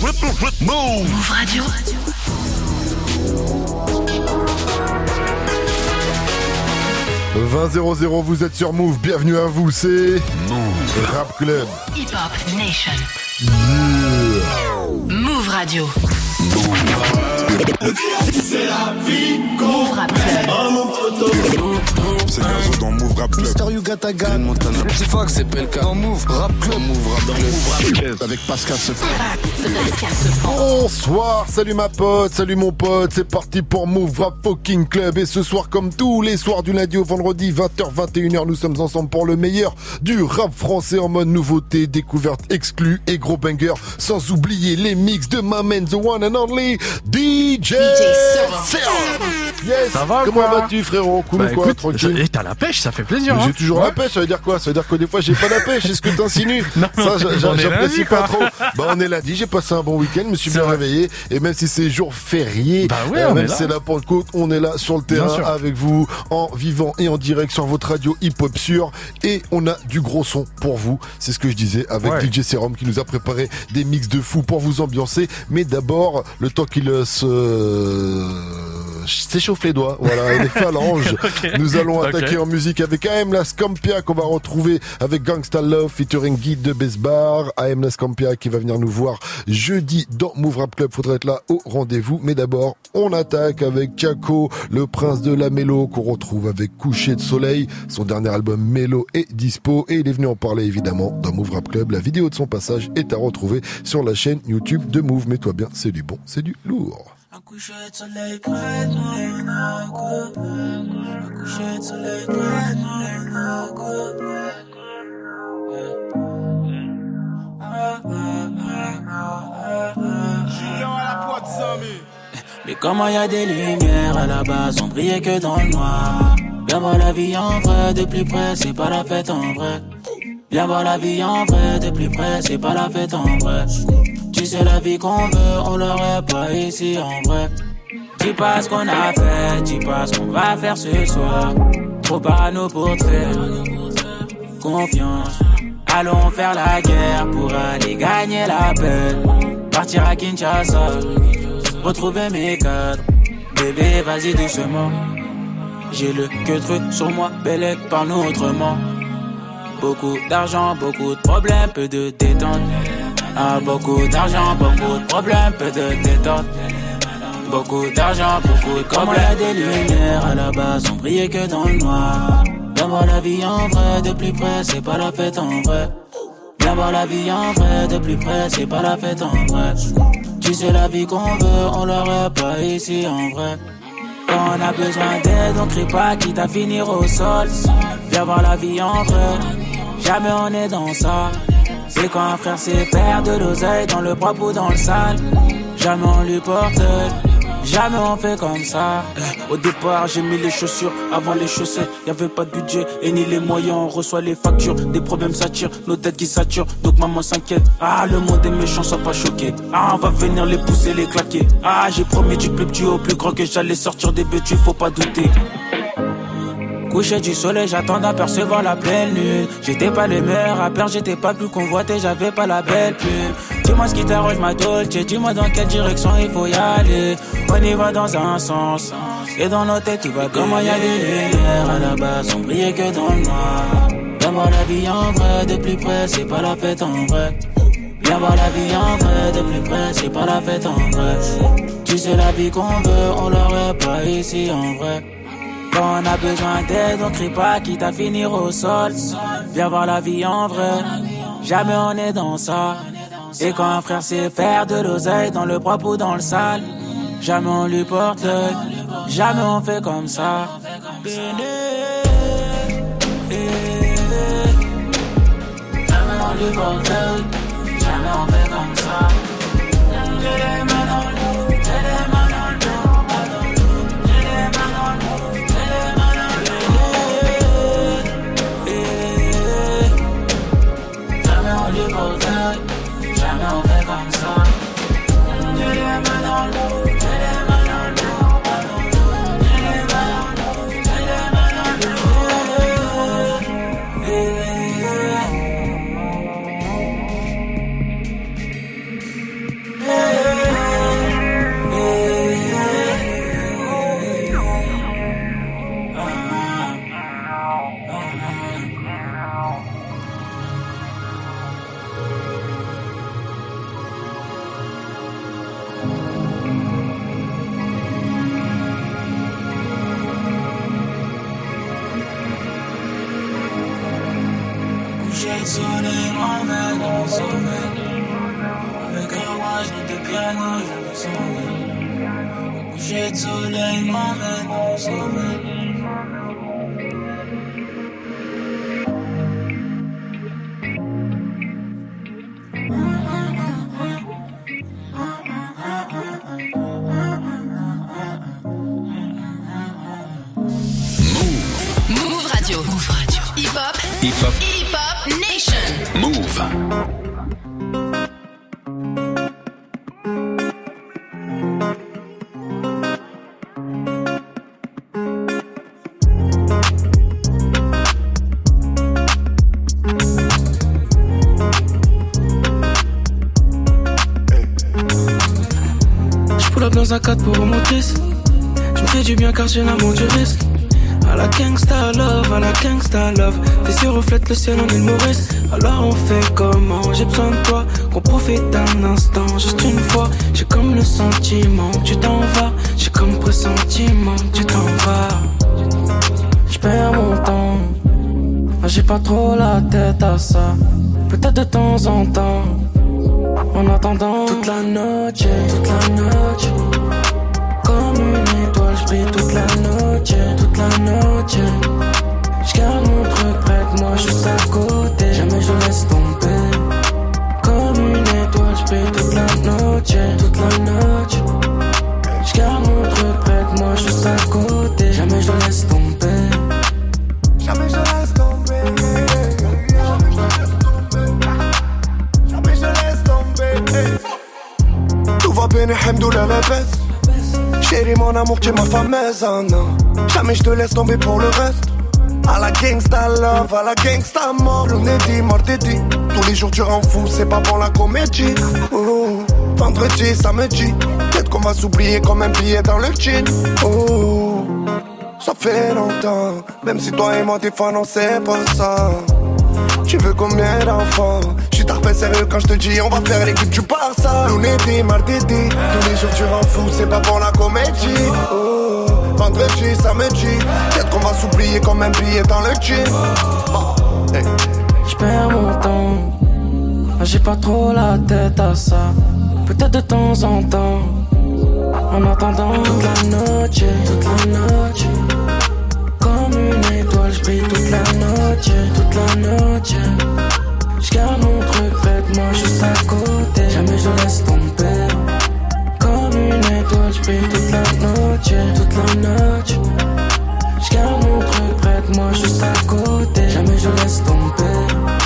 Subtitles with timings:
[0.00, 1.64] Move Radio.
[7.34, 7.76] «20
[8.22, 11.66] vous êtes sur Move, bienvenue à vous, c'est Move Rap Club.
[11.96, 12.92] Hip Hop Nation.
[15.08, 15.88] Move Radio.
[17.58, 20.52] C'est la vie Move Rap Club.
[22.28, 23.46] C'est Gazo dans Move Rap Club.
[23.46, 24.38] Mister.
[24.38, 24.78] Montana.
[24.94, 25.80] C'est Fox, c'est Pelka.
[25.82, 26.80] Dans Move Rap Club.
[26.80, 28.16] Move Rap Club.
[28.22, 29.06] Avec Pascal Sefran.
[29.62, 30.56] Pascal Sefran.
[30.56, 35.26] Bonsoir, salut ma pote, salut mon pote, c'est parti pour Move Rap Fucking Club et
[35.26, 39.08] ce soir comme tous les soirs du lundi au vendredi 20h 21h nous sommes ensemble
[39.08, 44.30] pour le meilleur du rap français en mode nouveauté, découverte exclue et gros banger sans
[44.30, 46.78] oublier les mix de ma man the one and only
[47.56, 47.74] DJ,
[48.66, 49.22] Serum.
[49.66, 49.90] Yes.
[49.92, 51.22] Ça va, Comment vas-tu frérot?
[51.28, 52.18] Cool Bah ou quoi écoute, Tranquille?
[52.20, 53.34] et t'as la pêche, ça fait plaisir.
[53.34, 54.58] Mais hein J'ai toujours la pêche, ça veut dire quoi?
[54.58, 56.62] Ça veut dire que des fois j'ai pas la pêche, c'est ce que t'insinues?
[56.76, 57.16] Non, Ça
[57.56, 58.38] j'apprécie pas trop.
[58.76, 60.72] Bah on est lundi, j'ai passé un bon week-end, me suis bien vrai.
[60.72, 63.58] réveillé et même si c'est jour férié, Bah ouais, euh, on même est si là.
[63.58, 67.18] c'est la Pentecôte, on est là sur le terrain avec vous en vivant et en
[67.18, 68.92] direct sur votre radio hip-hop sûr
[69.24, 71.00] et on a du gros son pour vous.
[71.18, 72.20] C'est ce que je disais avec Ouais.
[72.32, 75.28] DJ Serum qui nous a préparé des mix de fou pour vous ambiancer.
[75.50, 77.26] Mais d'abord, le temps qu'il se
[79.28, 81.14] s'échauffe les doigts, voilà, et les phalanges.
[81.58, 85.90] Nous allons attaquer en musique avec AM La Scampia qu'on va retrouver avec Gangsta Love
[85.90, 87.52] featuring Guide de Besbar.
[87.56, 90.92] AM La Scampia qui va venir nous voir jeudi dans Move Rap Club.
[90.92, 92.20] Faudra être là au rendez-vous.
[92.22, 97.16] Mais d'abord, on attaque avec Chaco, le prince de la mélo qu'on retrouve avec Coucher
[97.16, 97.66] de Soleil.
[97.88, 101.52] Son dernier album Mélo est dispo et il est venu en parler évidemment dans Move
[101.52, 101.90] Rap Club.
[101.90, 105.28] La vidéo de son passage est à retrouver sur la chaîne YouTube de Move.
[105.28, 107.14] Mets-toi bien, c'est du bon, c'est du lourd.
[107.30, 112.98] Un coucher de soleil près de moi, un coucher de soleil près de moi.
[122.66, 126.36] Mais comment y a des lumières à la base, on brillait que dans le noir.
[126.66, 129.82] Viens voir la vie en vrai, de plus près, c'est pas la fête en vrai.
[130.50, 133.66] Viens voir la vie en vrai, de plus près, c'est pas la fête en vrai.
[134.48, 137.50] Sais la vie qu'on veut, on l'aurait pas ici en vrai.
[138.20, 141.52] Dis pas ce qu'on a fait, dis pas ce qu'on va faire ce soir.
[142.00, 143.36] Trop parano pour te faire
[144.62, 145.38] confiance.
[145.94, 149.14] Allons faire la guerre pour aller gagner la paix.
[149.70, 150.92] Partir à Kinshasa,
[151.84, 153.02] retrouver mes cadres.
[153.54, 154.90] Bébé, vas-y doucement.
[155.92, 158.78] J'ai le que truc sur moi, Bellec, parle-nous autrement.
[159.82, 162.62] Beaucoup d'argent, beaucoup de problèmes, peu de détente.
[163.40, 166.46] Ah, beaucoup d'argent, beaucoup de problèmes, peu de détente.
[167.48, 171.46] Beaucoup d'argent, beaucoup de Comment y a des lumières à la base, on brillait que
[171.46, 172.42] dans le noir.
[172.74, 175.88] Viens voir la vie en vrai, de plus près, c'est pas la fête en vrai.
[176.58, 179.72] Viens voir la vie en vrai, de plus près, c'est pas la fête en vrai.
[180.40, 183.56] Tu sais la vie qu'on veut, on l'aurait pas ici en vrai.
[184.26, 187.46] Quand on a besoin d'aide, on crie pas, quitte à finir au sol.
[188.10, 189.38] Viens voir la vie en vrai,
[190.00, 191.30] jamais on est dans ça.
[191.88, 195.16] C'est quand un frère sait faire de l'oseille dans le propre ou dans le sale.
[195.76, 196.80] Jamais on lui porte
[197.68, 199.04] jamais on fait comme ça.
[199.16, 201.88] Eh, Au départ, j'ai mis les chaussures avant les chaussettes.
[202.06, 204.74] Y avait pas de budget et ni les moyens, on reçoit les factures.
[204.74, 207.62] Des problèmes s'attirent, nos têtes qui saturent, donc maman s'inquiète.
[207.80, 209.54] Ah, le monde est méchant, sois pas choqué.
[209.72, 211.46] Ah, on va venir les pousser, les claquer.
[211.62, 214.72] Ah, j'ai promis du plus petit au plus grand que j'allais sortir des bêtus, faut
[214.72, 215.30] pas douter.
[216.98, 219.46] Coucher du soleil, j'attends d'apercevoir la pleine lune.
[219.62, 223.62] J'étais pas le meilleur rappeur, j'étais pas plus convoité, j'avais pas la belle plume.
[223.62, 227.16] Dis-moi ce qui t'arrange ma dolce, dis-moi dans quelle direction il faut y aller.
[227.50, 228.92] On y va dans un sens,
[229.38, 232.40] et dans nos têtes tout va comment y a des lumières à la base, on
[232.40, 233.88] brillait que dans le noir.
[234.18, 237.38] Viens voir la vie en vrai, de plus près, c'est pas la fête en vrai.
[238.02, 241.16] Viens voir la vie en vrai, de plus près, c'est pas la fête en vrai.
[241.84, 245.17] Tu sais la vie qu'on veut, on l'aurait pas ici en vrai.
[245.80, 248.92] On a besoin d'aide, on crie pas, quitte à finir au sol.
[249.52, 250.82] Viens voir la vie en vrai,
[251.42, 252.76] jamais on est dans ça.
[253.40, 256.62] Et quand un frère sait faire de l'oseille dans le propre ou dans le sale,
[257.20, 258.26] jamais on lui porte
[259.08, 260.48] jamais on fait comme ça.
[379.48, 380.40] J'ai l'amour du risque.
[381.10, 383.38] À la gangsta love, à la gangsta love.
[383.64, 385.28] Tes yeux reflètent le ciel en île Maurice.
[385.52, 386.92] Alors on fait comment?
[386.92, 387.57] J'ai besoin de toi,
[440.84, 441.64] pour le reste.
[442.28, 445.58] À la gangsta love, à la gangsta mort, lundi, mardi.
[446.14, 448.34] Tous les jours tu rends fou, c'est pas pour la comédie.
[448.70, 449.24] Oh,
[449.56, 450.72] vendredi, samedi,
[451.10, 453.24] peut-être qu'on va s'oublier comme un billet dans le jean.
[453.64, 454.46] Oh,
[455.18, 458.90] ça fait longtemps, même si toi et moi des fois non c'est pas ça.
[459.86, 461.20] Tu veux combien d'enfants?
[461.50, 464.82] Je suis tarpé sérieux quand je te dis on va faire l'équipe du Barça Lundi,
[464.82, 468.57] mardi, tous les jours tu rends fou, c'est pas pour la comédie oh,
[469.28, 472.48] Vendredi, samedi, peut-être qu'on va s'oublier comme un billet dans le.
[474.88, 476.18] Je perds mon temps.
[476.98, 478.94] Ah, J'ai pas trop la tête à ça.
[479.46, 480.80] Peut-être de temps en temps.
[481.92, 484.86] En attendant toute la noche, toute la noche.
[486.00, 489.74] Comme une étoile, je toute la noche, toute la noche.
[490.80, 493.50] Je mon truc près de moi, juste à côté.
[493.50, 494.87] Jamais je laisse tomber.
[497.02, 499.58] Brille toute la noche, toute la noche.
[500.60, 503.28] Je garde mon truc près de moi, juste à côté.
[503.28, 504.97] Jamais je laisse tomber.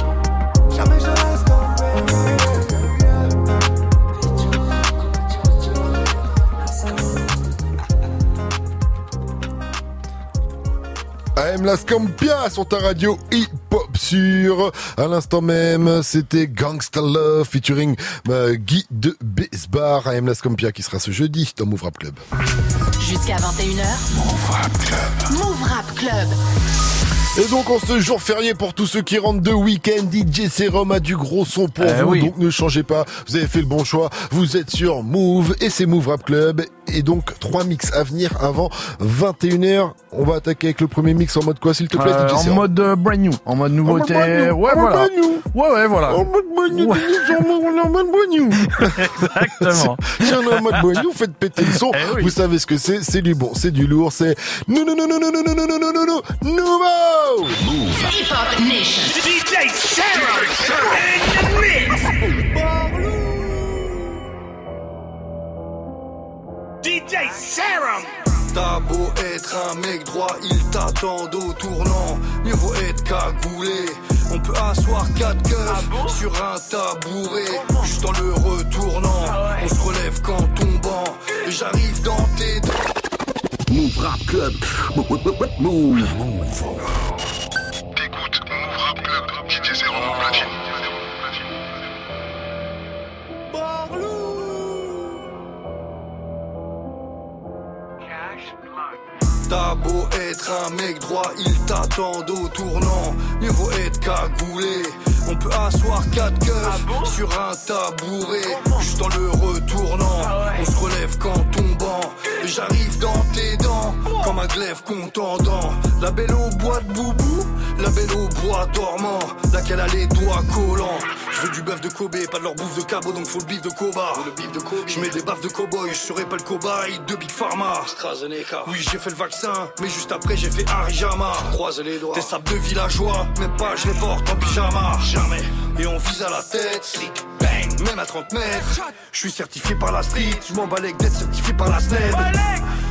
[11.37, 14.71] AM Las Campia sur ta radio hip-hop sur.
[14.97, 17.97] À l'instant même, c'était Gangsta Love featuring
[18.29, 20.07] euh, Guy de Besbar.
[20.07, 22.15] AM Las Campia qui sera ce jeudi dans Move Rap Club.
[23.01, 24.17] Jusqu'à 21h.
[24.17, 25.39] Move Rap Club.
[25.39, 26.29] Move Rap Club.
[27.41, 30.93] Et donc en ce jour férié pour tous ceux qui rentrent de week-end, DJ Serum
[30.93, 32.21] a du gros son pour Eh vous, oui.
[32.21, 35.71] donc ne changez pas, vous avez fait le bon choix, vous êtes sur Move et
[35.71, 36.61] c'est Move Rap Club.
[36.95, 38.69] Et donc trois mix à venir avant
[39.01, 39.93] 21h.
[40.13, 42.33] On va attaquer avec le premier mix en mode quoi s'il te plaît Euh, DJ
[42.33, 44.13] en Serum mode euh, brand new, en mode nouveauté.
[44.13, 44.97] brand new, ouais, en mode voilà.
[44.97, 45.33] brand new.
[45.55, 46.15] Ouais, ouais, voilà.
[46.15, 46.99] En mode brand new, Ouais.
[47.39, 48.51] En mode- en mode brand new.
[49.61, 49.97] Exactement.
[50.21, 51.93] Est en mode brand new, faites péter le son.
[51.95, 52.23] Eh oui.
[52.25, 54.35] Vous savez ce que c'est, c'est du bon, c'est du lourd, c'est
[54.69, 56.22] non non non non non non non non non non
[68.55, 72.19] T'as beau être un mec droit, il t'attend au tournant.
[72.45, 73.87] Mieux vaut être cagoulé.
[74.31, 75.89] On peut asseoir quatre keufs
[76.19, 77.63] sur un tabouret.
[77.85, 79.25] Juste en le retournant,
[79.63, 81.05] on se relève qu'en tombant.
[81.47, 82.61] Et j'arrive dans tes
[83.73, 84.53] Move Rap Club.
[85.59, 86.05] Move.
[100.53, 103.15] Un mec droit, il t'attend au tournant.
[103.41, 104.83] Mieux vaut être cagoulé.
[105.29, 108.59] On peut asseoir quatre keufs sur un tabouret.
[108.81, 110.23] Juste en le retournant,
[110.61, 112.01] on se relève qu'en tombant.
[112.43, 113.95] Mais j'arrive dans tes dents,
[114.25, 115.73] comme un glaive contendant.
[116.01, 117.47] La belle au bois de boubou,
[117.79, 119.19] la belle au bois dormant,
[119.53, 120.99] laquelle a les doigts collants.
[121.31, 123.45] Je veux du bœuf de Kobe, pas de leur bouffe de cabot, donc faut le
[123.47, 124.13] bif de Koba.
[124.87, 127.83] Je mets des baffes de cowboy, je serai pas le cobaye de Big Pharma.
[128.69, 131.33] Oui, j'ai fait le vaccin, mais juste après j'ai fait Arijama.
[131.53, 132.15] Croise les doigts.
[132.15, 134.99] Des sables de villageois, même pas je les porte en pyjama.
[135.03, 135.43] Jamais.
[135.79, 138.81] Et on vise à la tête, slick, bang, même à 30 mètres.
[139.11, 142.15] Je suis certifié par la street, je m'en balèque d'être certifié par la SNED.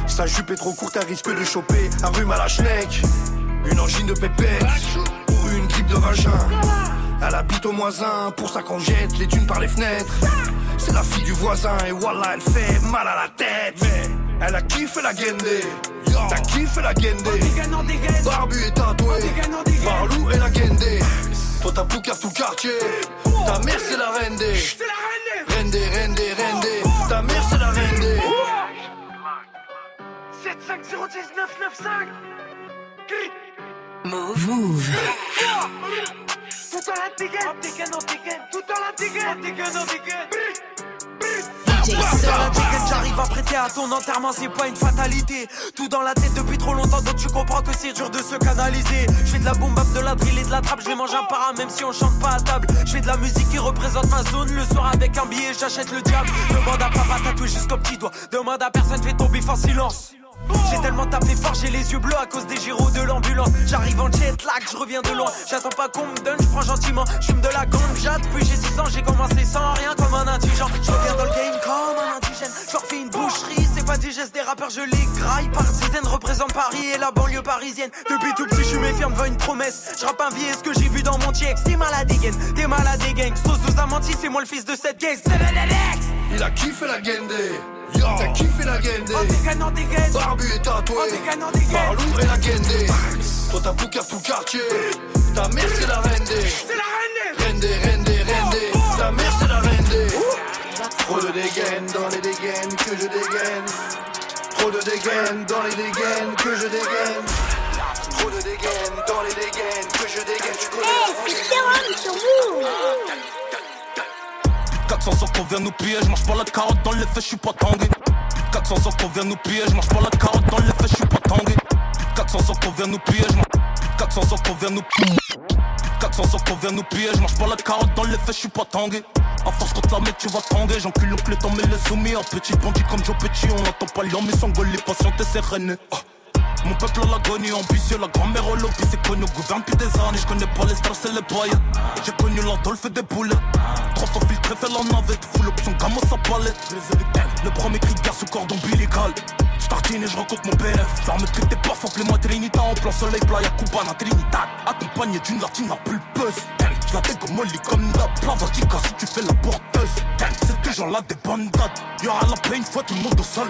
[0.07, 3.01] Sa jupe est trop courte, à risque de choper un rhume à la schneck.
[3.65, 4.65] Une angine de pépette,
[5.29, 6.31] ou une grippe de vagin.
[7.25, 10.13] Elle habite au moins un, pour ça qu'on jette les dunes par les fenêtres.
[10.77, 13.77] C'est la fille du voisin, et voilà, elle fait mal à la tête.
[13.81, 14.09] Mais
[14.41, 15.43] elle a kiffé la guende.
[16.29, 17.21] T'as kiffé la guende.
[18.25, 19.19] Barbu et tatoué.
[19.83, 20.83] Barlou et la guende.
[21.61, 22.71] Toi t'as Poucave tout quartier.
[23.45, 24.53] Ta mère c'est la reine des.
[25.53, 26.81] Reine des, reine des, reine des.
[27.07, 28.19] Ta mère c'est la reine des.
[30.43, 32.07] 7501995
[34.11, 34.45] Move.
[34.45, 34.89] Move.
[41.87, 41.95] DJ
[42.89, 45.47] j'arrive à prêter à ton enterrement, c'est pas une fatalité.
[45.77, 48.35] Tout dans la tête depuis trop longtemps, donc tu comprends que c'est dur de se
[48.35, 49.05] canaliser.
[49.23, 50.95] Je fais de la bombe bap, de la drill et de la trappe, je vais
[50.95, 52.67] manger un para même si on chante pas à table.
[52.85, 54.51] Je fais de la musique qui représente ma zone.
[54.51, 56.29] Le soir avec un billet, j'achète le diable.
[56.49, 58.11] Demande à papa tatoué jusqu'au petit doigt.
[58.29, 60.11] Demande à personne, fais ton bif en silence.
[60.70, 63.50] J'ai tellement tapé fort, j'ai les yeux bleus à cause des gyros de l'ambulance.
[63.65, 65.31] J'arrive en jet lag, je reviens de loin.
[65.50, 67.05] J'attends pas qu'on me donne, je prends gentiment.
[67.20, 70.67] J'fume de la ganja depuis j'ai 6 ans, j'ai commencé sans rien comme un indigent.
[70.81, 72.51] Je reviens dans le game comme un indigène.
[72.72, 76.05] Je refais une boucherie, c'est pas digeste des rappeurs, je les graille par dizaines.
[76.05, 77.91] Représente Paris et la banlieue parisienne.
[78.10, 79.96] Depuis tout petit, je suis méfiant devant une promesse.
[80.00, 81.63] Je rappe un billet, ce que j'ai vu dans mon TX.
[81.65, 83.34] T'es malade, gang, t'es malade, gang.
[83.36, 85.17] Sauce nous a menti, c'est moi le fils de cette gang.
[86.34, 87.34] Il a kiffé la guende.
[87.93, 88.74] T'as kiffé la.
[88.75, 90.12] En dégaine, en dégaine.
[90.13, 90.98] Barbu et tatoué.
[90.98, 91.71] En dégaine, dégaine.
[91.71, 92.88] Barlou et la guende.
[93.51, 94.62] Toi t'as Poucave tout quartier.
[95.36, 96.50] Ta mère c'est la reine des.
[96.50, 98.71] C'est la reine des Reine des, reine des, reine des.
[98.98, 100.07] Ta mère c'est la reine des.
[101.00, 103.65] Trop de dégaines dans les dégaines que je dégaine.
[104.57, 107.25] Trop de dégaines dans les dégaines que je dégaine.
[108.17, 110.57] Trop de dégaines dans les dégaines que je dégaine.
[110.60, 110.88] Tu connais
[112.41, 113.40] la
[114.91, 117.27] 400 ans qu'on vient nous piller, je mange pas la carotte dans les faits, je
[117.29, 117.88] suis pas tangué.
[118.51, 120.95] 400 ans qu'on vient nous piller, je mange pas la carotte dans les faits, je
[120.95, 121.55] suis pas tangué.
[122.13, 123.45] 400 ans qu'on vient nous piller, je mange
[123.98, 125.17] 400 ans qu'on vient nous piller.
[126.01, 128.39] 400 ans qu'on vient nous piller, je mange pas la carotte dans les faits, je
[128.39, 129.01] suis pas tangué.
[129.45, 132.13] À force quand la mets, tu vas tanguer, j'encule l'oncle, t'en mets les soumis.
[132.13, 135.77] Un petit bandit comme Joe Petit, on n'entend pas l'homme, mais s'engueuler, patiente et sereine.
[135.93, 136.00] Ah.
[136.65, 139.63] Mon peuple a l'agonie ambitieux, la grand-mère au lobby, c'est connu, gouverne.
[139.79, 139.80] Je
[140.31, 141.59] connais pas les stars, c'est les boys.
[142.05, 143.35] J'ai connu l'Andolphe des boulets.
[143.95, 146.75] Trois fois filtré, fait la navette, full option, gamos sa palette.
[147.43, 149.11] Le premier cri de guerre sous cordon ombilical.
[149.59, 150.88] J'tartine et je rencontre mon PF.
[151.03, 154.47] Ferme que t'es pas, fuck les mois Trinita en plein soleil, playa, Cubana, Trinidad.
[154.65, 156.41] Accompagné d'une latine la pulpeuse.
[156.88, 159.95] Je la dégomme molly comme la plavatica si tu fais la porteuse.
[160.47, 161.83] C'est toujours là des bonnes dates.
[162.03, 163.47] Y'aura la paix une fois tout le monde au sol.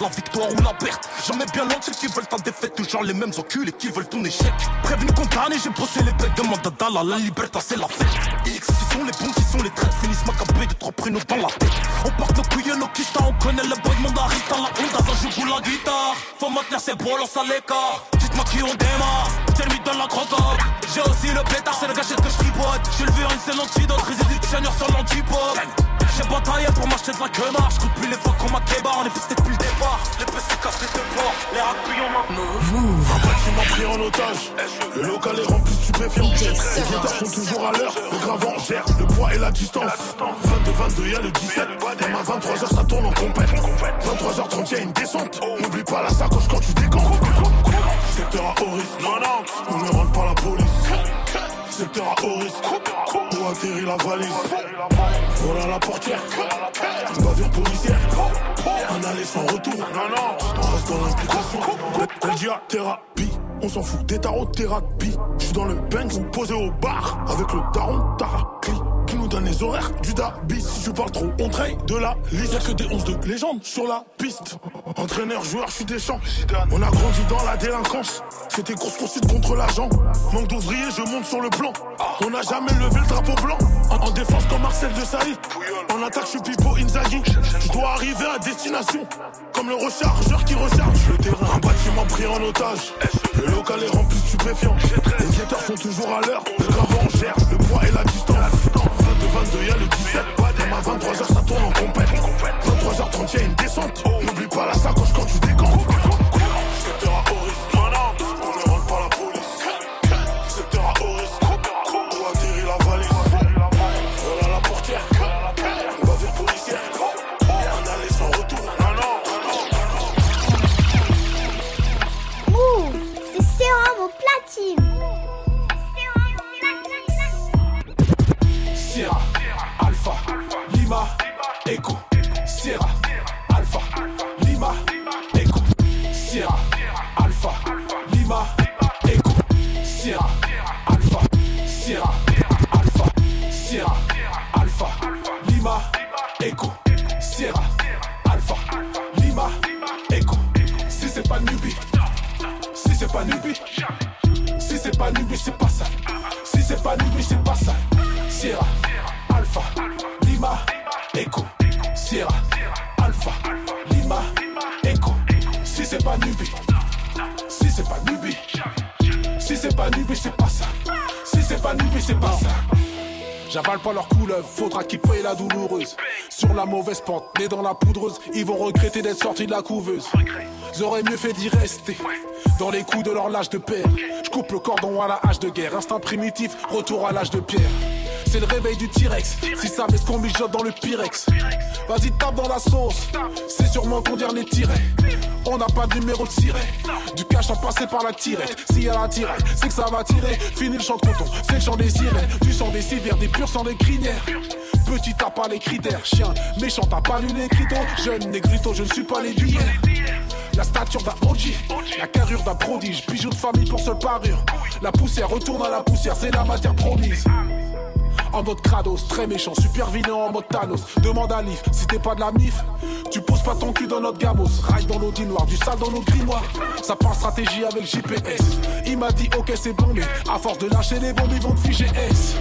[0.00, 2.74] La victoire ou la perte, jamais bien loin de ceux qui veulent ta défaite.
[2.76, 4.52] Toujours les mêmes enculés qui veulent ton échec.
[4.84, 6.36] Prévenu condamné, j'ai bossé les bêtes.
[6.36, 8.06] Demande à Dalla, la liberté c'est la fête.
[8.46, 9.96] X qui sont les bons, qui sont les traîtres.
[10.00, 11.72] Finissent macabé de trop prénoms dans la tête.
[12.04, 14.56] On porte nos couilles nos quiches, on connaît le boy de Mandarita.
[14.56, 16.14] La avant je joue la guitare.
[16.38, 18.04] Faut maintenir ses bolos à l'écart.
[18.18, 20.60] Dites-moi qui on démarre, le mythe dans la crocotte.
[20.94, 22.82] J'ai aussi le pétard, c'est le gâchette que je tripote.
[22.96, 25.87] J'ai le virus, c'est l'antidote, résidu de sur l'antipode.
[26.16, 27.74] J'ai bataillé pour m'acheter de la que marche.
[27.74, 30.00] J'coute plus les fois qu'on m'a kébar, on est pisté depuis le départ.
[30.18, 32.22] Les PC cassent les deux ports, les racouilles on m'a.
[32.28, 34.52] Un bâtiment pris en otage.
[34.96, 36.30] Le local est rempli de stupéfiants.
[36.76, 37.94] Les guitares sont toujours à l'heure.
[38.12, 40.14] Le gravant gère le poids et la distance.
[40.18, 41.68] 22, 22, y'a le 17.
[42.00, 43.50] Même à 23h, ça tourne en compète.
[43.50, 45.40] 23h30, y'a une descente.
[45.60, 47.24] N'oublie pas la sacoche quand tu décomptes.
[48.16, 48.98] Secteur à risque.
[49.70, 50.64] On ne rentre pas la police.
[51.78, 52.64] Secteur à haut risque.
[53.14, 54.28] Où atterrit la valise.
[55.36, 56.20] Voilà la portière.
[57.22, 57.98] Bavure policière.
[58.90, 59.86] Un aller sans retour.
[60.56, 61.60] On reste dans l'implication.
[62.24, 63.30] Elgia, thérapie.
[63.62, 65.16] On s'en fout des tarots thérapie.
[65.38, 67.24] J'suis dans le Banks, posé au bar.
[67.28, 68.77] Avec le daron Taraki.
[69.28, 70.58] Nous donne les horaires du Dabi.
[70.58, 72.54] Si je parle trop, on traite de la liste.
[72.54, 74.56] Y'a que des 11 de légende sur la piste.
[74.96, 76.18] Entraîneur, joueur, j'suis des champs.
[76.72, 78.22] On a grandi dans la délinquance.
[78.48, 79.90] C'était course poursuite contre l'argent.
[80.32, 81.74] Manque d'ouvriers, je monte sur le plan.
[82.24, 83.58] On n'a jamais levé le drapeau blanc.
[83.90, 85.34] En, en défense comme Marcel de Saï.
[85.94, 87.20] En attaque, je suis Pipo Inzaghi.
[87.60, 89.06] Je dois arriver à destination.
[89.52, 91.54] Comme le rechargeur qui recharge le terrain.
[91.54, 92.94] Un bâtiment pris en otage.
[93.34, 94.76] Le local est rempli de stupéfiants.
[95.18, 96.44] Les guetteurs sont toujours à l'heure.
[96.58, 98.67] Le gravant gère le poids et la distance.
[99.44, 102.08] 22, y'a le 17 Paname à 23h, ça tourne en compète.
[102.66, 104.04] 23h30, y'a une descente.
[104.04, 106.07] N'oublie pas la sacoche quand tu décampes.
[176.88, 180.06] Mauvaise dans la poudreuse, ils vont regretter d'être sortis de la couveuse.
[180.78, 181.96] J'aurais mieux fait d'y rester,
[182.58, 183.84] dans les coups de leur lâche de père.
[184.24, 187.40] Je coupe le cordon à la hache de guerre, instinct primitif, retour à l'âge de
[187.40, 187.68] pierre.
[188.26, 191.26] C'est le réveil du T-Rex, si ça met ce qu'on mijote dans le Pyrex.
[191.88, 193.08] Vas-y, tape dans la sauce,
[193.48, 194.74] c'est sûrement qu'on les tirait.
[195.46, 196.68] On n'a pas de numéro de siret,
[197.16, 198.54] du cash sans passer par la tirette.
[198.70, 200.34] S'il y a la tirette, c'est que ça va tirer.
[200.34, 202.28] Fini le chant coton, c'est le chant des sirènes.
[202.42, 204.22] Du sang des civières, des purs sang des crinières.
[204.86, 207.86] Petit t'as pas les critères, chien, méchant t'as pas lu les critères.
[208.04, 209.34] Jeune négrito, je ne suis pas les.
[210.54, 211.54] La stature d'un OG,
[211.98, 214.44] la carrure d'un prodige, bijoux de famille pour seule parure.
[214.82, 217.24] La poussière retourne à la poussière, c'est la matière promise.
[218.32, 220.80] En mode Kratos, très méchant, super vilain en mode Thanos.
[221.02, 222.62] Demande à Leaf, si t'es pas de la mif,
[223.10, 224.48] tu poses pas ton cul dans notre gamos.
[224.68, 226.44] Ride dans l'audi noir, du sale dans nos grimoires.
[226.82, 228.40] Ça part stratégie avec GPS.
[228.86, 231.52] Il m'a dit ok c'est bon, mais à force de lâcher les bombes, ils vont
[231.52, 232.34] te figer S.